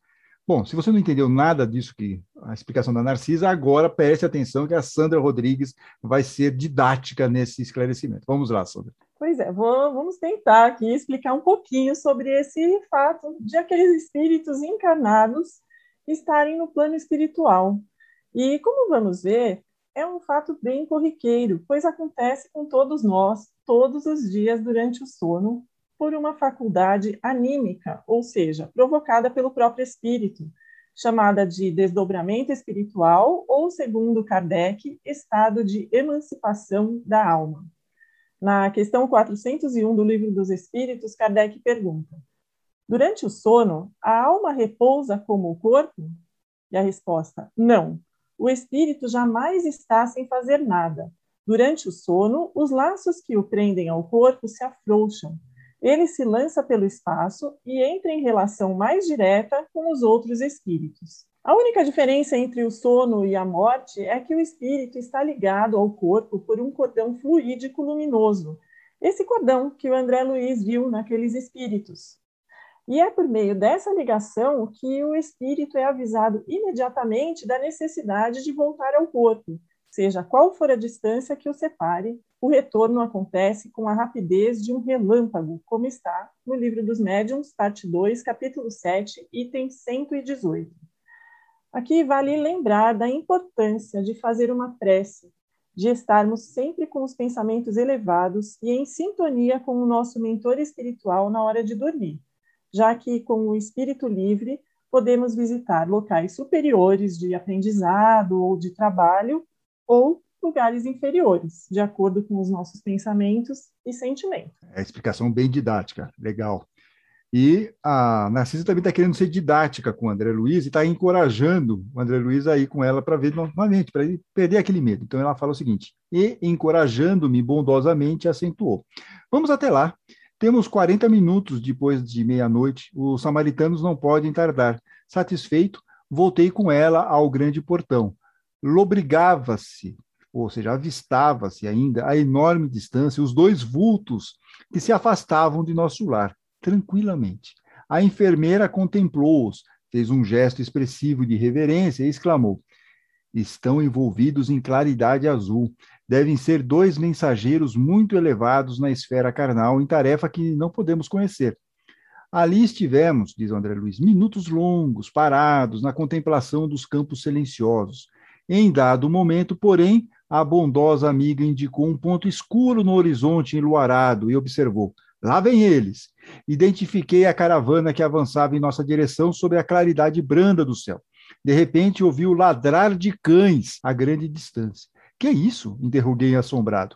Bom, 0.46 0.66
se 0.66 0.76
você 0.76 0.92
não 0.92 1.00
entendeu 1.00 1.30
nada 1.30 1.66
disso 1.66 1.96
que 1.96 2.22
a 2.42 2.54
explicação 2.54 2.94
da 2.94 3.02
Narcisa, 3.02 3.48
agora 3.48 3.90
preste 3.90 4.26
atenção 4.26 4.68
que 4.68 4.74
a 4.74 4.82
Sandra 4.82 5.18
Rodrigues 5.18 5.74
vai 6.02 6.22
ser 6.22 6.52
didática 6.52 7.30
nesse 7.30 7.62
esclarecimento. 7.62 8.26
Vamos 8.28 8.50
lá, 8.50 8.66
Sandra. 8.66 8.94
Pois 9.18 9.40
é, 9.40 9.50
vamos 9.54 10.18
tentar 10.18 10.66
aqui 10.66 10.94
explicar 10.94 11.34
um 11.34 11.40
pouquinho 11.40 11.96
sobre 11.96 12.30
esse 12.30 12.82
fato 12.90 13.38
de 13.40 13.56
aqueles 13.56 14.04
espíritos 14.04 14.62
encarnados 14.62 15.62
estarem 16.06 16.58
no 16.58 16.68
plano 16.68 16.96
espiritual. 16.96 17.80
E 18.36 18.60
como 18.60 18.90
vamos 18.90 19.24
ver, 19.24 19.64
é 19.96 20.06
um 20.06 20.20
fato 20.20 20.60
bem 20.62 20.86
corriqueiro, 20.86 21.64
pois 21.66 21.86
acontece 21.86 22.50
com 22.52 22.66
todos 22.66 23.02
nós, 23.02 23.48
todos 23.66 24.06
os 24.06 24.30
dias 24.30 24.62
durante 24.62 25.02
o 25.02 25.08
sono, 25.08 25.66
por 26.04 26.14
uma 26.14 26.34
faculdade 26.34 27.18
anímica, 27.24 28.04
ou 28.06 28.22
seja, 28.22 28.70
provocada 28.74 29.32
pelo 29.32 29.50
próprio 29.50 29.84
espírito, 29.84 30.52
chamada 30.94 31.48
de 31.48 31.72
desdobramento 31.72 32.52
espiritual 32.52 33.46
ou, 33.48 33.72
segundo 33.72 34.22
Kardec, 34.22 35.00
estado 35.06 35.64
de 35.64 35.88
emancipação 35.94 37.02
da 37.06 37.26
alma. 37.26 37.66
Na 38.42 38.70
questão 38.70 39.08
401 39.08 39.96
do 39.96 40.04
Livro 40.04 40.30
dos 40.30 40.50
Espíritos, 40.50 41.16
Kardec 41.16 41.58
pergunta: 41.60 42.14
Durante 42.86 43.26
o 43.26 43.30
sono, 43.30 43.90
a 44.04 44.26
alma 44.26 44.52
repousa 44.52 45.18
como 45.18 45.52
o 45.52 45.56
corpo? 45.56 46.12
E 46.70 46.76
a 46.76 46.82
resposta: 46.82 47.50
não. 47.56 47.98
O 48.38 48.50
espírito 48.50 49.08
jamais 49.08 49.64
está 49.64 50.06
sem 50.06 50.28
fazer 50.28 50.58
nada. 50.58 51.10
Durante 51.48 51.88
o 51.88 51.94
sono, 51.94 52.52
os 52.54 52.72
laços 52.72 53.22
que 53.22 53.38
o 53.38 53.44
prendem 53.44 53.88
ao 53.88 54.04
corpo 54.04 54.50
se 54.50 54.62
afrouxam. 54.66 55.40
Ele 55.84 56.08
se 56.08 56.24
lança 56.24 56.64
pelo 56.64 56.86
espaço 56.86 57.58
e 57.66 57.84
entra 57.84 58.10
em 58.10 58.22
relação 58.22 58.74
mais 58.74 59.06
direta 59.06 59.68
com 59.74 59.92
os 59.92 60.02
outros 60.02 60.40
espíritos. 60.40 61.26
A 61.44 61.54
única 61.54 61.84
diferença 61.84 62.38
entre 62.38 62.64
o 62.64 62.72
sono 62.72 63.26
e 63.26 63.36
a 63.36 63.44
morte 63.44 64.00
é 64.00 64.18
que 64.22 64.34
o 64.34 64.40
espírito 64.40 64.98
está 64.98 65.22
ligado 65.22 65.78
ao 65.78 65.92
corpo 65.92 66.40
por 66.40 66.62
um 66.62 66.72
cordão 66.72 67.20
fluídico 67.20 67.82
luminoso. 67.84 68.58
Esse 69.02 69.26
cordão 69.26 69.72
que 69.72 69.90
o 69.90 69.94
André 69.94 70.24
Luiz 70.24 70.64
viu 70.64 70.90
naqueles 70.90 71.34
espíritos. 71.34 72.18
E 72.88 73.02
é 73.02 73.12
por 73.12 73.28
meio 73.28 73.54
dessa 73.54 73.94
ligação 73.94 74.72
que 74.72 75.04
o 75.04 75.14
espírito 75.14 75.78
é 75.78 75.84
avisado 75.84 76.46
imediatamente 76.48 77.46
da 77.46 77.60
necessidade 77.60 78.42
de 78.42 78.54
voltar 78.54 78.96
ao 78.96 79.08
corpo, 79.08 79.60
seja 79.92 80.24
qual 80.24 80.54
for 80.54 80.72
a 80.72 80.78
distância 80.78 81.36
que 81.36 81.50
o 81.50 81.54
separe, 81.54 82.18
o 82.44 82.50
retorno 82.50 83.00
acontece 83.00 83.70
com 83.70 83.88
a 83.88 83.94
rapidez 83.94 84.62
de 84.62 84.74
um 84.74 84.80
relâmpago, 84.80 85.62
como 85.66 85.86
está 85.86 86.30
no 86.46 86.54
Livro 86.54 86.86
dos 86.86 87.00
Médiuns, 87.00 87.54
parte 87.56 87.88
2, 87.88 88.22
capítulo 88.22 88.70
7, 88.70 89.26
item 89.32 89.70
118. 89.70 90.70
Aqui 91.72 92.04
vale 92.04 92.36
lembrar 92.36 92.96
da 92.96 93.08
importância 93.08 94.04
de 94.04 94.14
fazer 94.16 94.52
uma 94.52 94.76
prece, 94.78 95.32
de 95.74 95.88
estarmos 95.88 96.42
sempre 96.48 96.86
com 96.86 97.02
os 97.06 97.14
pensamentos 97.14 97.78
elevados 97.78 98.62
e 98.62 98.72
em 98.72 98.86
sintonia 98.86 99.58
com 99.58 99.82
o 99.82 99.86
nosso 99.86 100.20
mentor 100.20 100.60
espiritual 100.60 101.30
na 101.30 101.42
hora 101.42 101.64
de 101.64 101.74
dormir, 101.74 102.20
já 102.74 102.94
que 102.94 103.22
com 103.22 103.48
o 103.48 103.56
espírito 103.56 104.06
livre 104.06 104.60
podemos 104.92 105.34
visitar 105.34 105.88
locais 105.88 106.36
superiores 106.36 107.18
de 107.18 107.34
aprendizado 107.34 108.44
ou 108.44 108.58
de 108.58 108.72
trabalho 108.72 109.48
ou 109.88 110.22
lugares 110.44 110.86
inferiores, 110.86 111.66
de 111.72 111.80
acordo 111.80 112.22
com 112.24 112.40
os 112.40 112.50
nossos 112.50 112.82
pensamentos 112.82 113.70
e 113.86 113.94
sentimentos. 113.94 114.54
É 114.74 114.82
explicação 114.82 115.32
bem 115.32 115.50
didática, 115.50 116.12
legal. 116.20 116.68
E 117.36 117.74
a 117.82 118.30
Narcisa 118.32 118.64
também 118.64 118.82
está 118.82 118.92
querendo 118.92 119.16
ser 119.16 119.28
didática 119.28 119.92
com 119.92 120.06
o 120.06 120.10
André 120.10 120.32
Luiz 120.32 120.66
e 120.66 120.68
está 120.68 120.86
encorajando 120.86 121.84
o 121.92 122.00
André 122.00 122.20
Luiz 122.20 122.46
a 122.46 122.56
ir 122.60 122.68
com 122.68 122.84
ela 122.84 123.02
para 123.02 123.18
ver 123.18 123.34
novamente, 123.34 123.92
para 123.92 124.04
ele 124.04 124.22
perder 124.36 124.58
aquele 124.58 124.80
medo. 124.80 125.04
Então 125.04 125.20
ela 125.20 125.36
fala 125.36 125.52
o 125.52 125.56
seguinte: 125.56 125.96
e 126.12 126.38
encorajando-me 126.44 127.42
bondosamente, 127.42 128.28
acentuou. 128.28 128.86
Vamos 129.32 129.50
até 129.50 129.72
lá. 129.72 129.96
Temos 130.38 130.68
40 130.68 131.10
minutos 131.10 131.60
depois 131.60 132.04
de 132.08 132.24
meia-noite. 132.24 132.92
Os 132.94 133.24
samaritanos 133.24 133.82
não 133.82 133.96
podem 133.96 134.32
tardar. 134.32 134.80
Satisfeito, 135.08 135.82
voltei 136.08 136.52
com 136.52 136.72
ela 136.72 137.02
ao 137.04 137.28
grande 137.32 137.64
portão. 137.64 138.16
Lobrigava-se, 138.62 139.98
ou 140.34 140.50
seja, 140.50 140.72
avistava-se 140.74 141.68
ainda 141.68 142.08
a 142.08 142.18
enorme 142.18 142.68
distância 142.68 143.22
os 143.22 143.34
dois 143.34 143.62
vultos 143.62 144.34
que 144.72 144.80
se 144.80 144.92
afastavam 144.92 145.64
de 145.64 145.74
nosso 145.74 146.06
lar 146.06 146.36
tranquilamente. 146.60 147.54
A 147.88 148.02
enfermeira 148.02 148.68
contemplou-os, 148.68 149.64
fez 149.92 150.10
um 150.10 150.24
gesto 150.24 150.62
expressivo 150.62 151.26
de 151.26 151.36
reverência 151.36 152.04
e 152.04 152.10
exclamou: 152.10 152.64
Estão 153.34 153.82
envolvidos 153.82 154.50
em 154.50 154.60
claridade 154.60 155.28
azul. 155.28 155.72
Devem 156.10 156.38
ser 156.38 156.64
dois 156.64 156.98
mensageiros 156.98 157.76
muito 157.76 158.16
elevados 158.16 158.80
na 158.80 158.90
esfera 158.90 159.32
carnal, 159.32 159.80
em 159.80 159.86
tarefa 159.86 160.28
que 160.28 160.56
não 160.56 160.70
podemos 160.70 161.08
conhecer. 161.08 161.58
Ali 162.32 162.64
estivemos, 162.64 163.36
diz 163.38 163.52
André 163.52 163.76
Luiz, 163.76 164.00
minutos 164.00 164.48
longos, 164.48 165.10
parados 165.10 165.84
na 165.84 165.94
contemplação 165.94 166.68
dos 166.68 166.86
campos 166.86 167.22
silenciosos. 167.22 168.08
Em 168.50 168.72
dado 168.72 169.10
momento, 169.10 169.56
porém, 169.56 170.08
a 170.34 170.44
bondosa 170.44 171.08
amiga 171.08 171.44
indicou 171.44 171.88
um 171.88 171.96
ponto 171.96 172.28
escuro 172.28 172.84
no 172.84 172.94
horizonte 172.94 173.56
enluarado 173.56 174.32
e 174.32 174.36
observou: 174.36 174.92
Lá 175.22 175.40
vem 175.40 175.62
eles. 175.62 176.10
Identifiquei 176.48 177.28
a 177.28 177.34
caravana 177.36 177.94
que 177.94 178.02
avançava 178.02 178.56
em 178.56 178.60
nossa 178.60 178.84
direção 178.84 179.32
sob 179.32 179.56
a 179.56 179.64
claridade 179.64 180.20
branda 180.24 180.66
do 180.66 180.74
céu. 180.74 181.00
De 181.46 181.54
repente, 181.54 182.04
ouvi 182.04 182.26
o 182.26 182.34
ladrar 182.34 182.96
de 182.98 183.16
cães 183.22 183.78
a 183.84 183.94
grande 183.94 184.28
distância. 184.28 184.90
Que 185.20 185.28
é 185.28 185.32
isso? 185.32 185.78
interroguei 185.80 186.36
assombrado. 186.36 186.96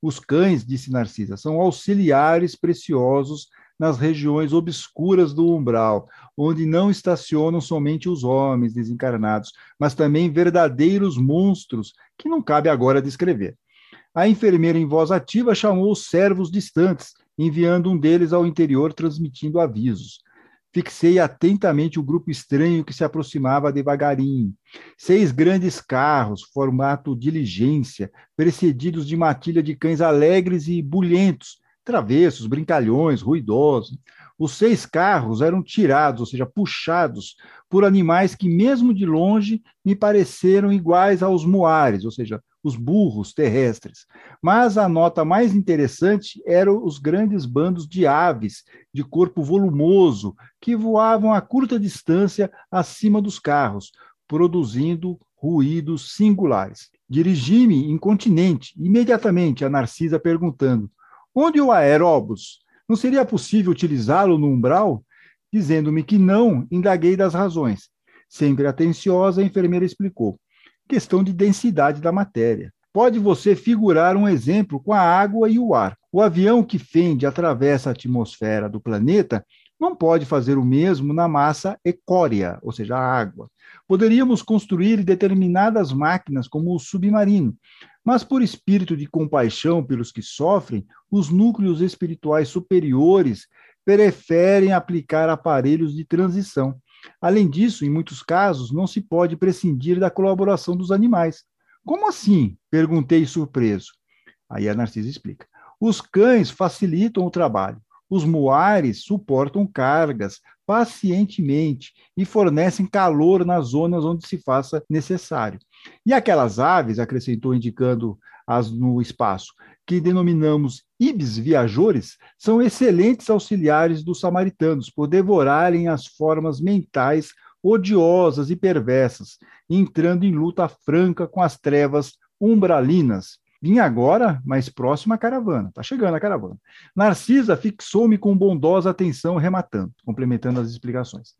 Os 0.00 0.20
cães, 0.20 0.64
disse 0.64 0.92
Narcisa, 0.92 1.36
são 1.36 1.60
auxiliares 1.60 2.54
preciosos 2.54 3.48
nas 3.78 3.98
regiões 3.98 4.52
obscuras 4.52 5.34
do 5.34 5.54
umbral, 5.54 6.08
onde 6.36 6.64
não 6.66 6.90
estacionam 6.90 7.60
somente 7.60 8.08
os 8.08 8.24
homens 8.24 8.72
desencarnados, 8.72 9.52
mas 9.78 9.94
também 9.94 10.30
verdadeiros 10.30 11.18
monstros 11.18 11.92
que 12.16 12.28
não 12.28 12.42
cabe 12.42 12.68
agora 12.68 13.02
descrever. 13.02 13.56
A 14.14 14.26
enfermeira 14.26 14.78
em 14.78 14.86
voz 14.86 15.10
ativa 15.10 15.54
chamou 15.54 15.92
os 15.92 16.06
servos 16.06 16.50
distantes, 16.50 17.12
enviando 17.38 17.90
um 17.90 17.98
deles 17.98 18.32
ao 18.32 18.46
interior 18.46 18.94
transmitindo 18.94 19.60
avisos. 19.60 20.20
Fixei 20.72 21.18
atentamente 21.18 21.98
o 21.98 22.02
grupo 22.02 22.30
estranho 22.30 22.84
que 22.84 22.92
se 22.92 23.02
aproximava 23.02 23.72
devagarinho. 23.72 24.54
Seis 24.98 25.32
grandes 25.32 25.80
carros, 25.80 26.42
formato 26.52 27.16
diligência, 27.16 28.10
precedidos 28.36 29.06
de 29.06 29.16
matilha 29.16 29.62
de 29.62 29.74
cães 29.74 30.00
alegres 30.02 30.68
e 30.68 30.82
bulhentos, 30.82 31.58
travessos, 31.86 32.46
brincalhões, 32.46 33.22
ruidosos. 33.22 33.96
Os 34.38 34.52
seis 34.52 34.84
carros 34.84 35.40
eram 35.40 35.62
tirados, 35.62 36.20
ou 36.20 36.26
seja, 36.26 36.44
puxados, 36.44 37.36
por 37.70 37.84
animais 37.84 38.34
que, 38.34 38.48
mesmo 38.48 38.92
de 38.92 39.06
longe, 39.06 39.62
me 39.82 39.94
pareceram 39.94 40.70
iguais 40.70 41.22
aos 41.22 41.46
moares, 41.46 42.04
ou 42.04 42.10
seja, 42.10 42.42
os 42.62 42.76
burros 42.76 43.32
terrestres. 43.32 44.06
Mas 44.42 44.76
a 44.76 44.88
nota 44.88 45.24
mais 45.24 45.54
interessante 45.54 46.42
eram 46.44 46.84
os 46.84 46.98
grandes 46.98 47.46
bandos 47.46 47.88
de 47.88 48.06
aves 48.06 48.64
de 48.92 49.04
corpo 49.04 49.42
volumoso 49.42 50.34
que 50.60 50.76
voavam 50.76 51.32
a 51.32 51.40
curta 51.40 51.78
distância 51.78 52.50
acima 52.70 53.22
dos 53.22 53.38
carros, 53.38 53.92
produzindo 54.26 55.18
ruídos 55.36 56.14
singulares. 56.14 56.90
Dirigi-me 57.08 57.88
incontinente 57.88 58.74
imediatamente 58.76 59.64
a 59.64 59.70
Narcisa 59.70 60.18
perguntando: 60.18 60.90
Onde 61.38 61.60
o 61.60 61.70
aeróbus? 61.70 62.60
Não 62.88 62.96
seria 62.96 63.24
possível 63.24 63.70
utilizá-lo 63.70 64.38
no 64.38 64.46
umbral? 64.48 65.04
Dizendo-me 65.52 66.02
que 66.02 66.16
não, 66.16 66.66
indaguei 66.70 67.14
das 67.16 67.34
razões. 67.34 67.90
Sempre 68.28 68.66
atenciosa, 68.66 69.42
a 69.42 69.44
enfermeira 69.44 69.84
explicou 69.84 70.40
questão 70.88 71.22
de 71.22 71.32
densidade 71.32 72.00
da 72.00 72.12
matéria. 72.12 72.72
Pode 72.92 73.18
você 73.18 73.54
figurar 73.54 74.16
um 74.16 74.26
exemplo 74.26 74.80
com 74.80 74.92
a 74.92 75.00
água 75.00 75.50
e 75.50 75.58
o 75.58 75.74
ar. 75.74 75.96
O 76.10 76.22
avião 76.22 76.62
que 76.62 76.78
fende 76.78 77.26
atravessa 77.26 77.90
a 77.90 77.92
atmosfera 77.92 78.68
do 78.68 78.80
planeta 78.80 79.44
não 79.78 79.94
pode 79.94 80.24
fazer 80.24 80.56
o 80.58 80.64
mesmo 80.64 81.12
na 81.12 81.28
massa 81.28 81.78
ecórea, 81.84 82.58
ou 82.62 82.72
seja, 82.72 82.96
a 82.96 83.00
água. 83.00 83.50
Poderíamos 83.86 84.42
construir 84.42 85.04
determinadas 85.04 85.92
máquinas, 85.92 86.48
como 86.48 86.74
o 86.74 86.78
submarino, 86.78 87.54
mas 88.04 88.24
por 88.24 88.42
espírito 88.42 88.96
de 88.96 89.06
compaixão 89.06 89.84
pelos 89.84 90.10
que 90.10 90.22
sofrem, 90.22 90.86
os 91.10 91.28
núcleos 91.28 91.80
espirituais 91.80 92.48
superiores 92.48 93.46
preferem 93.84 94.72
aplicar 94.72 95.28
aparelhos 95.28 95.94
de 95.94 96.04
transição. 96.04 96.76
Além 97.20 97.48
disso, 97.48 97.84
em 97.84 97.90
muitos 97.90 98.22
casos, 98.22 98.72
não 98.72 98.86
se 98.86 99.00
pode 99.00 99.36
prescindir 99.36 100.00
da 100.00 100.10
colaboração 100.10 100.76
dos 100.76 100.90
animais. 100.90 101.44
Como 101.84 102.08
assim? 102.08 102.56
Perguntei 102.70 103.24
surpreso. 103.26 103.92
Aí 104.50 104.68
a 104.68 104.74
Narcisa 104.74 105.08
explica. 105.08 105.46
Os 105.80 106.00
cães 106.00 106.50
facilitam 106.50 107.24
o 107.24 107.30
trabalho. 107.30 107.80
Os 108.08 108.24
muares 108.24 109.02
suportam 109.04 109.66
cargas 109.66 110.40
pacientemente 110.66 111.92
e 112.16 112.24
fornecem 112.24 112.86
calor 112.86 113.44
nas 113.44 113.68
zonas 113.68 114.04
onde 114.04 114.26
se 114.26 114.38
faça 114.38 114.82
necessário. 114.90 115.58
E 116.04 116.12
aquelas 116.12 116.58
aves, 116.58 116.98
acrescentou 116.98 117.54
indicando 117.54 118.18
as 118.46 118.70
no 118.70 119.00
espaço, 119.00 119.52
que 119.84 120.00
denominamos 120.00 120.84
ibis 121.00 121.36
viajores, 121.36 122.16
são 122.38 122.62
excelentes 122.62 123.28
auxiliares 123.28 124.04
dos 124.04 124.20
samaritanos 124.20 124.88
por 124.88 125.08
devorarem 125.08 125.88
as 125.88 126.06
formas 126.06 126.60
mentais 126.60 127.30
odiosas 127.62 128.50
e 128.50 128.56
perversas, 128.56 129.38
entrando 129.68 130.24
em 130.24 130.32
luta 130.32 130.68
franca 130.68 131.26
com 131.26 131.42
as 131.42 131.58
trevas 131.58 132.12
umbralinas. 132.40 133.38
Vim 133.60 133.78
agora 133.78 134.40
mais 134.44 134.68
próximo 134.68 135.14
à 135.14 135.18
caravana. 135.18 135.68
Está 135.68 135.82
chegando 135.82 136.14
a 136.14 136.20
caravana. 136.20 136.56
Narcisa 136.94 137.56
fixou-me 137.56 138.18
com 138.18 138.36
bondosa 138.36 138.90
atenção, 138.90 139.36
rematando, 139.36 139.92
complementando 140.04 140.60
as 140.60 140.70
explicações. 140.70 141.34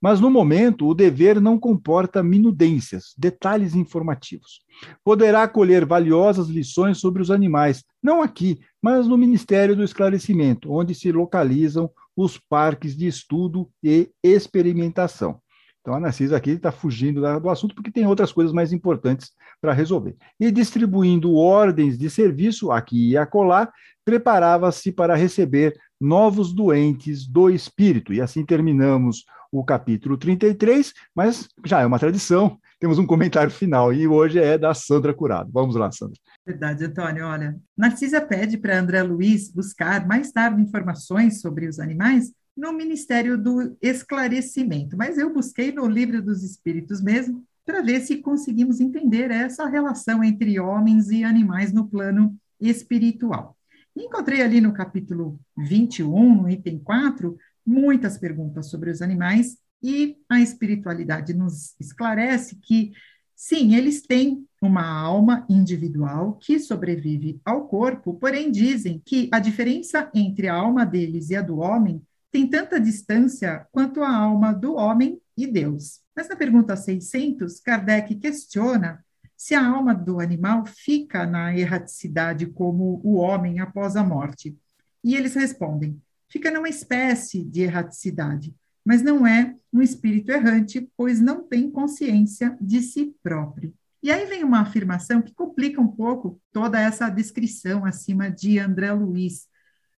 Mas 0.00 0.20
no 0.20 0.30
momento, 0.30 0.86
o 0.86 0.94
dever 0.94 1.40
não 1.40 1.58
comporta 1.58 2.22
minudências, 2.22 3.14
detalhes 3.16 3.74
informativos. 3.74 4.62
Poderá 5.04 5.46
colher 5.46 5.84
valiosas 5.84 6.48
lições 6.48 6.98
sobre 6.98 7.20
os 7.20 7.30
animais, 7.30 7.84
não 8.02 8.22
aqui, 8.22 8.60
mas 8.80 9.06
no 9.06 9.18
Ministério 9.18 9.74
do 9.74 9.82
Esclarecimento, 9.82 10.72
onde 10.72 10.94
se 10.94 11.10
localizam 11.10 11.90
os 12.16 12.38
parques 12.38 12.96
de 12.96 13.06
estudo 13.06 13.68
e 13.82 14.10
experimentação. 14.22 15.40
Então, 15.88 15.96
a 15.96 16.00
Narcisa 16.00 16.36
aqui 16.36 16.50
está 16.50 16.70
fugindo 16.70 17.22
do 17.40 17.48
assunto 17.48 17.74
porque 17.74 17.90
tem 17.90 18.06
outras 18.06 18.30
coisas 18.30 18.52
mais 18.52 18.74
importantes 18.74 19.32
para 19.58 19.72
resolver. 19.72 20.14
E 20.38 20.50
distribuindo 20.50 21.34
ordens 21.34 21.96
de 21.96 22.10
serviço 22.10 22.70
aqui 22.70 23.12
e 23.12 23.16
acolá, 23.16 23.72
preparava-se 24.04 24.92
para 24.92 25.14
receber 25.14 25.74
novos 25.98 26.52
doentes 26.52 27.26
do 27.26 27.48
espírito. 27.48 28.12
E 28.12 28.20
assim 28.20 28.44
terminamos 28.44 29.24
o 29.50 29.64
capítulo 29.64 30.18
33, 30.18 30.92
mas 31.14 31.48
já 31.64 31.80
é 31.80 31.86
uma 31.86 31.98
tradição, 31.98 32.58
temos 32.78 32.98
um 32.98 33.06
comentário 33.06 33.50
final 33.50 33.90
e 33.90 34.06
hoje 34.06 34.38
é 34.38 34.58
da 34.58 34.74
Sandra 34.74 35.14
Curado. 35.14 35.50
Vamos 35.50 35.74
lá, 35.74 35.90
Sandra. 35.90 36.18
Verdade, 36.46 36.84
Antônio. 36.84 37.24
Olha, 37.24 37.56
Narcisa 37.74 38.20
pede 38.20 38.58
para 38.58 38.78
André 38.78 39.02
Luiz 39.02 39.50
buscar 39.50 40.06
mais 40.06 40.30
tarde 40.32 40.60
informações 40.60 41.40
sobre 41.40 41.66
os 41.66 41.80
animais 41.80 42.30
no 42.58 42.72
Ministério 42.72 43.38
do 43.38 43.76
Esclarecimento, 43.80 44.96
mas 44.96 45.16
eu 45.16 45.32
busquei 45.32 45.70
no 45.70 45.86
Livro 45.86 46.20
dos 46.20 46.42
Espíritos 46.42 47.00
mesmo, 47.00 47.44
para 47.64 47.82
ver 47.82 48.00
se 48.00 48.16
conseguimos 48.16 48.80
entender 48.80 49.30
essa 49.30 49.68
relação 49.68 50.24
entre 50.24 50.58
homens 50.58 51.08
e 51.10 51.22
animais 51.22 51.72
no 51.72 51.86
plano 51.86 52.36
espiritual. 52.60 53.56
Encontrei 53.96 54.42
ali 54.42 54.60
no 54.60 54.72
capítulo 54.72 55.38
21, 55.56 56.42
no 56.42 56.50
item 56.50 56.80
4, 56.80 57.36
muitas 57.64 58.18
perguntas 58.18 58.68
sobre 58.68 58.90
os 58.90 59.00
animais, 59.02 59.58
e 59.80 60.16
a 60.28 60.40
espiritualidade 60.40 61.32
nos 61.32 61.76
esclarece 61.78 62.56
que, 62.56 62.90
sim, 63.36 63.76
eles 63.76 64.02
têm 64.02 64.44
uma 64.60 64.84
alma 64.84 65.46
individual 65.48 66.34
que 66.42 66.58
sobrevive 66.58 67.40
ao 67.44 67.68
corpo, 67.68 68.14
porém 68.14 68.50
dizem 68.50 69.00
que 69.04 69.28
a 69.30 69.38
diferença 69.38 70.10
entre 70.12 70.48
a 70.48 70.54
alma 70.54 70.84
deles 70.84 71.30
e 71.30 71.36
a 71.36 71.42
do 71.42 71.58
homem 71.58 72.02
tem 72.30 72.48
tanta 72.48 72.80
distância 72.80 73.66
quanto 73.72 74.02
a 74.02 74.14
alma 74.14 74.52
do 74.52 74.74
homem 74.74 75.20
e 75.36 75.46
Deus. 75.46 76.00
Mas 76.14 76.28
na 76.28 76.36
pergunta 76.36 76.76
600, 76.76 77.60
Kardec 77.60 78.14
questiona 78.16 79.04
se 79.36 79.54
a 79.54 79.64
alma 79.64 79.94
do 79.94 80.20
animal 80.20 80.66
fica 80.66 81.24
na 81.24 81.56
erraticidade 81.56 82.46
como 82.46 83.00
o 83.04 83.14
homem 83.14 83.60
após 83.60 83.94
a 83.94 84.02
morte. 84.02 84.58
E 85.02 85.14
eles 85.14 85.34
respondem: 85.34 86.00
fica 86.28 86.50
numa 86.50 86.68
espécie 86.68 87.44
de 87.44 87.62
erraticidade, 87.62 88.54
mas 88.84 89.00
não 89.00 89.26
é 89.26 89.54
um 89.72 89.80
espírito 89.80 90.32
errante, 90.32 90.90
pois 90.96 91.20
não 91.20 91.42
tem 91.46 91.70
consciência 91.70 92.56
de 92.60 92.82
si 92.82 93.14
próprio. 93.22 93.72
E 94.02 94.10
aí 94.10 94.26
vem 94.26 94.42
uma 94.42 94.60
afirmação 94.60 95.20
que 95.20 95.34
complica 95.34 95.80
um 95.80 95.88
pouco 95.88 96.40
toda 96.52 96.80
essa 96.80 97.08
descrição 97.08 97.84
acima 97.84 98.30
de 98.30 98.58
André 98.58 98.92
Luiz. 98.92 99.46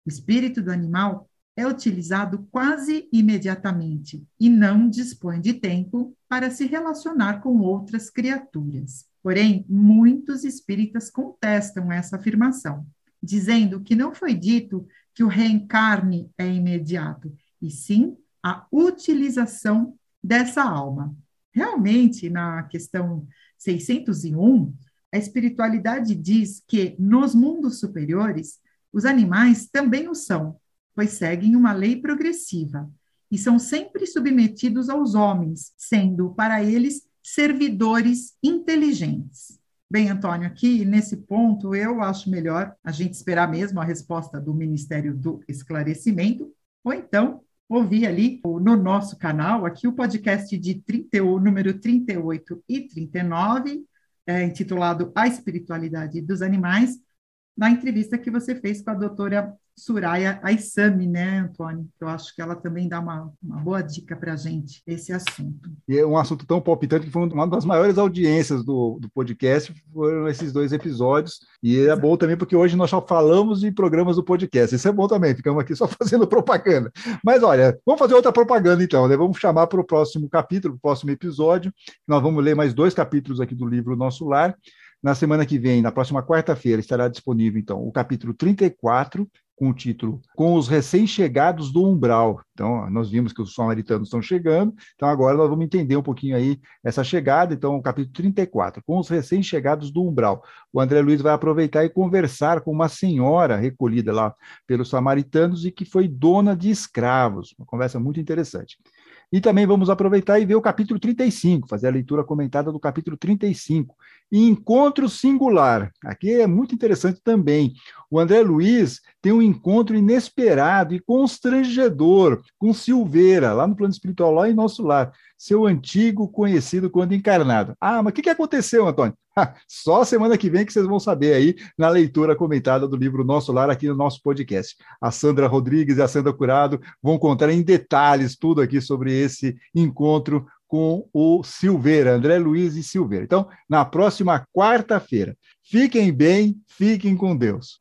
O 0.06 0.10
espírito 0.10 0.62
do 0.62 0.72
animal 0.72 1.29
é 1.60 1.68
utilizado 1.68 2.47
quase 2.51 3.10
imediatamente 3.12 4.26
e 4.39 4.49
não 4.49 4.89
dispõe 4.89 5.41
de 5.41 5.53
tempo 5.53 6.16
para 6.28 6.49
se 6.49 6.66
relacionar 6.66 7.41
com 7.41 7.60
outras 7.60 8.10
criaturas. 8.10 9.05
Porém, 9.22 9.66
muitos 9.68 10.45
espíritas 10.45 11.12
contestam 11.12 11.91
essa 11.91 12.16
afirmação, 12.16 12.88
dizendo 13.22 13.82
que 13.82 13.93
não 13.93 14.16
foi 14.16 14.34
dito 14.34 14.88
que 15.14 15.22
o 15.22 15.28
reencarne 15.28 16.32
é 16.38 16.47
imediato, 16.47 17.30
e 17.62 17.70
sim 17.70 18.16
a 18.41 18.66
utilização 18.72 19.95
dessa 20.24 20.64
alma. 20.64 21.14
Realmente, 21.51 22.30
na 22.30 22.64
questão 22.64 23.28
601, 23.57 24.74
a 25.12 25.18
espiritualidade 25.18 26.16
diz 26.16 26.64
que 26.66 26.95
nos 26.97 27.36
mundos 27.36 27.82
superiores, 27.82 28.60
os 28.93 29.03
animais 29.03 29.68
também 29.68 30.07
o 30.07 30.16
são, 30.16 30.57
pois 31.00 31.12
seguem 31.12 31.56
uma 31.56 31.72
lei 31.72 31.95
progressiva 31.95 32.91
e 33.32 33.38
são 33.38 33.58
sempre 33.58 34.06
submetidos 34.06 34.89
aos 34.89 35.16
homens, 35.16 35.72
sendo 35.78 36.32
para 36.32 36.62
eles 36.62 37.08
servidores 37.24 38.36
inteligentes. 38.43 39.58
Bem, 39.89 40.10
Antônio, 40.10 40.45
aqui 40.45 40.84
nesse 40.84 41.16
ponto 41.16 41.74
eu 41.74 42.02
acho 42.02 42.30
melhor 42.30 42.76
a 42.84 42.91
gente 42.91 43.14
esperar 43.14 43.50
mesmo 43.50 43.80
a 43.80 43.86
resposta 43.86 44.41
do 44.41 44.54
Ministério 44.54 45.16
do 45.16 45.41
Esclarecimento, 45.47 46.54
ou 46.84 46.91
então 46.91 47.43
ouvir 47.70 48.06
ali 48.06 48.41
no 48.43 48.76
nosso 48.76 49.18
canal, 49.18 49.66
aqui 49.66 49.88
o 49.88 49.93
podcast 49.93 50.58
de 50.58 50.82
30, 50.82 51.18
número 51.39 51.80
38 51.80 52.62
e 52.68 52.82
39, 52.89 53.86
é, 54.28 54.43
intitulado 54.43 55.14
A 55.16 55.28
Espiritualidade 55.28 56.20
dos 56.20 56.41
Animais, 56.41 57.00
na 57.56 57.70
entrevista 57.70 58.18
que 58.18 58.30
você 58.30 58.54
fez 58.54 58.82
com 58.82 58.89
a 58.89 58.95
doutora 58.95 59.58
Suraya 59.80 60.40
Aissami, 60.44 61.08
né, 61.08 61.40
Antônio? 61.40 61.88
Eu 62.00 62.08
acho 62.10 62.36
que 62.36 62.42
ela 62.42 62.56
também 62.56 62.88
dá 62.88 63.00
uma, 63.00 63.32
uma 63.42 63.58
boa 63.58 63.82
dica 63.82 64.16
para 64.16 64.34
a 64.34 64.36
gente, 64.36 64.84
esse 64.86 65.14
assunto. 65.14 65.70
E 65.88 65.98
é 65.98 66.06
um 66.06 66.18
assunto 66.18 66.46
tão 66.46 66.60
palpitante 66.60 67.06
que 67.06 67.12
foi 67.12 67.28
uma 67.30 67.48
das 67.48 67.64
maiores 67.64 67.98
audiências 67.98 68.64
do, 68.64 69.00
do 69.00 69.10
podcast, 69.10 69.74
foram 69.94 70.28
esses 70.28 70.52
dois 70.52 70.74
episódios. 70.74 71.40
E 71.64 71.78
é 71.78 71.84
Exato. 71.84 72.02
bom 72.02 72.18
também 72.18 72.36
porque 72.38 72.56
hoje 72.56 72.76
nós 72.76 72.90
só 72.90 73.02
falamos 73.02 73.62
de 73.62 73.72
programas 73.72 74.18
do 74.18 74.24
podcast. 74.24 74.76
Isso 74.76 74.88
é 74.88 74.92
bom 74.92 75.08
também, 75.08 75.36
ficamos 75.36 75.62
aqui 75.62 75.76
só 75.76 75.88
fazendo 75.98 76.28
propaganda. 76.28 76.92
Mas 77.24 77.42
olha, 77.42 77.80
vamos 77.86 78.00
fazer 78.00 78.16
outra 78.16 78.34
propaganda 78.34 78.84
então, 78.84 79.08
né? 79.08 79.16
Vamos 79.16 79.38
chamar 79.38 79.68
para 79.68 79.80
o 79.80 79.84
próximo 79.84 80.30
capítulo, 80.30 80.76
o 80.76 80.80
próximo 80.80 81.12
episódio. 81.12 81.74
Nós 82.08 82.22
vamos 82.22 82.44
ler 82.44 82.56
mais 82.56 82.74
dois 82.74 82.94
capítulos 82.94 83.40
aqui 83.40 83.56
do 83.56 83.66
livro 83.66 83.96
Nosso 83.96 84.28
Lar. 84.28 84.56
Na 85.02 85.16
semana 85.16 85.45
que 85.45 85.58
vem, 85.58 85.82
na 85.82 85.91
próxima 85.91 86.22
quarta-feira, 86.22 86.82
estará 86.82 87.08
disponível, 87.08 87.60
então, 87.60 87.88
o 87.88 87.91
capítulo 87.91 88.34
34, 88.34 89.30
com 89.60 89.70
o 89.70 89.74
título 89.74 90.22
Com 90.36 90.56
os 90.56 90.70
recém-chegados 90.70 91.72
do 91.72 91.86
umbral. 91.86 92.41
Então, 92.54 92.89
nós 92.89 93.10
vimos 93.10 93.34
que 93.34 93.41
os 93.41 93.54
samaritanos 93.54 94.08
estão 94.08 94.22
chegando, 94.22 94.74
então 94.95 95.08
agora 95.08 95.38
nós 95.38 95.50
vamos 95.50 95.66
entender 95.66 95.97
um 95.97 96.02
pouquinho 96.02 96.36
aí 96.36 96.60
essa 96.84 97.04
chegada. 97.04 97.54
Então, 97.54 97.76
o 97.76 97.82
capítulo 97.82 98.14
34, 98.14 98.82
Com 98.84 98.97
os 98.97 99.10
recém-chegados 99.10 99.91
do 99.91 100.02
umbral. 100.02 100.41
O 100.72 100.80
André 100.80 101.02
Luiz 101.02 101.22
vai 101.22 101.34
aproveitar 101.34 101.84
e 101.84 101.89
conversar 101.89 102.62
com 102.62 102.72
uma 102.72 102.88
senhora 102.88 103.58
recolhida 103.58 104.14
lá 104.14 104.34
pelos 104.66 104.89
samaritanos 104.89 105.66
e 105.66 105.72
que 105.72 105.84
foi 105.84 106.08
dona 106.08 106.56
de 106.56 106.70
escravos. 106.70 107.54
Uma 107.60 107.66
conversa 107.66 108.00
muito 108.00 108.20
interessante. 108.20 108.78
E 109.32 109.40
também 109.40 109.66
vamos 109.66 109.90
aproveitar 109.90 110.40
e 110.40 110.46
ver 110.46 110.56
o 110.56 110.62
capítulo 110.62 111.00
35, 111.00 111.68
fazer 111.68 111.88
a 111.88 111.92
leitura 111.92 112.24
comentada 112.24 112.72
do 112.72 112.80
capítulo 112.80 113.16
35. 113.16 113.96
E 114.32 114.48
encontro 114.48 115.08
singular. 115.08 115.92
Aqui 116.04 116.42
é 116.42 116.48
muito 116.48 116.74
interessante 116.74 117.22
também. 117.24 117.74
O 118.10 118.20
André 118.20 118.42
Luiz 118.42 119.02
tem 119.22 119.32
um 119.32 119.42
encontro 119.42 119.96
inesperado 119.96 120.96
e 120.96 121.00
constrangedor 121.00 122.42
com 122.58 122.74
Silveira, 122.74 123.54
lá 123.54 123.68
no 123.68 123.76
plano 123.76 123.94
espiritual, 123.94 124.34
lá 124.34 124.50
em 124.50 124.54
nosso 124.54 124.82
lar 124.84 125.12
seu 125.40 125.66
antigo 125.66 126.28
conhecido 126.28 126.90
quando 126.90 127.14
encarnado. 127.14 127.74
Ah, 127.80 128.04
mas 128.04 128.12
o 128.12 128.14
que, 128.14 128.24
que 128.24 128.30
aconteceu, 128.30 128.86
Antônio? 128.86 129.16
Só 129.68 130.04
semana 130.04 130.38
que 130.38 130.50
vem 130.50 130.66
que 130.66 130.74
vocês 130.74 130.86
vão 130.86 131.00
saber 131.00 131.34
aí 131.34 131.56
na 131.78 131.90
leitura 131.90 132.36
comentada 132.36 132.88
do 132.88 132.96
livro 132.96 133.24
Nosso 133.24 133.52
Lar 133.52 133.70
aqui 133.70 133.88
no 133.88 133.96
nosso 133.96 134.22
podcast. 134.22 134.76
A 135.02 135.12
Sandra 135.12 135.48
Rodrigues 135.48 135.98
e 135.98 136.02
a 136.02 136.08
Sandra 136.08 136.34
Curado 136.34 136.80
vão 137.02 137.18
contar 137.18 137.50
em 137.50 137.62
detalhes 137.62 138.36
tudo 138.36 138.62
aqui 138.62 138.82
sobre 138.82 139.14
esse 139.14 139.56
encontro 139.74 140.46
com 140.68 141.08
o 141.12 141.44
Silveira, 141.44 142.16
André 142.16 142.38
Luiz 142.38 142.76
e 142.76 142.84
Silveira. 142.84 143.26
Então, 143.26 143.48
na 143.68 143.84
próxima 143.84 144.46
quarta-feira. 144.54 145.36
Fiquem 145.64 146.14
bem, 146.14 146.56
fiquem 146.68 147.16
com 147.18 147.36
Deus. 147.36 147.78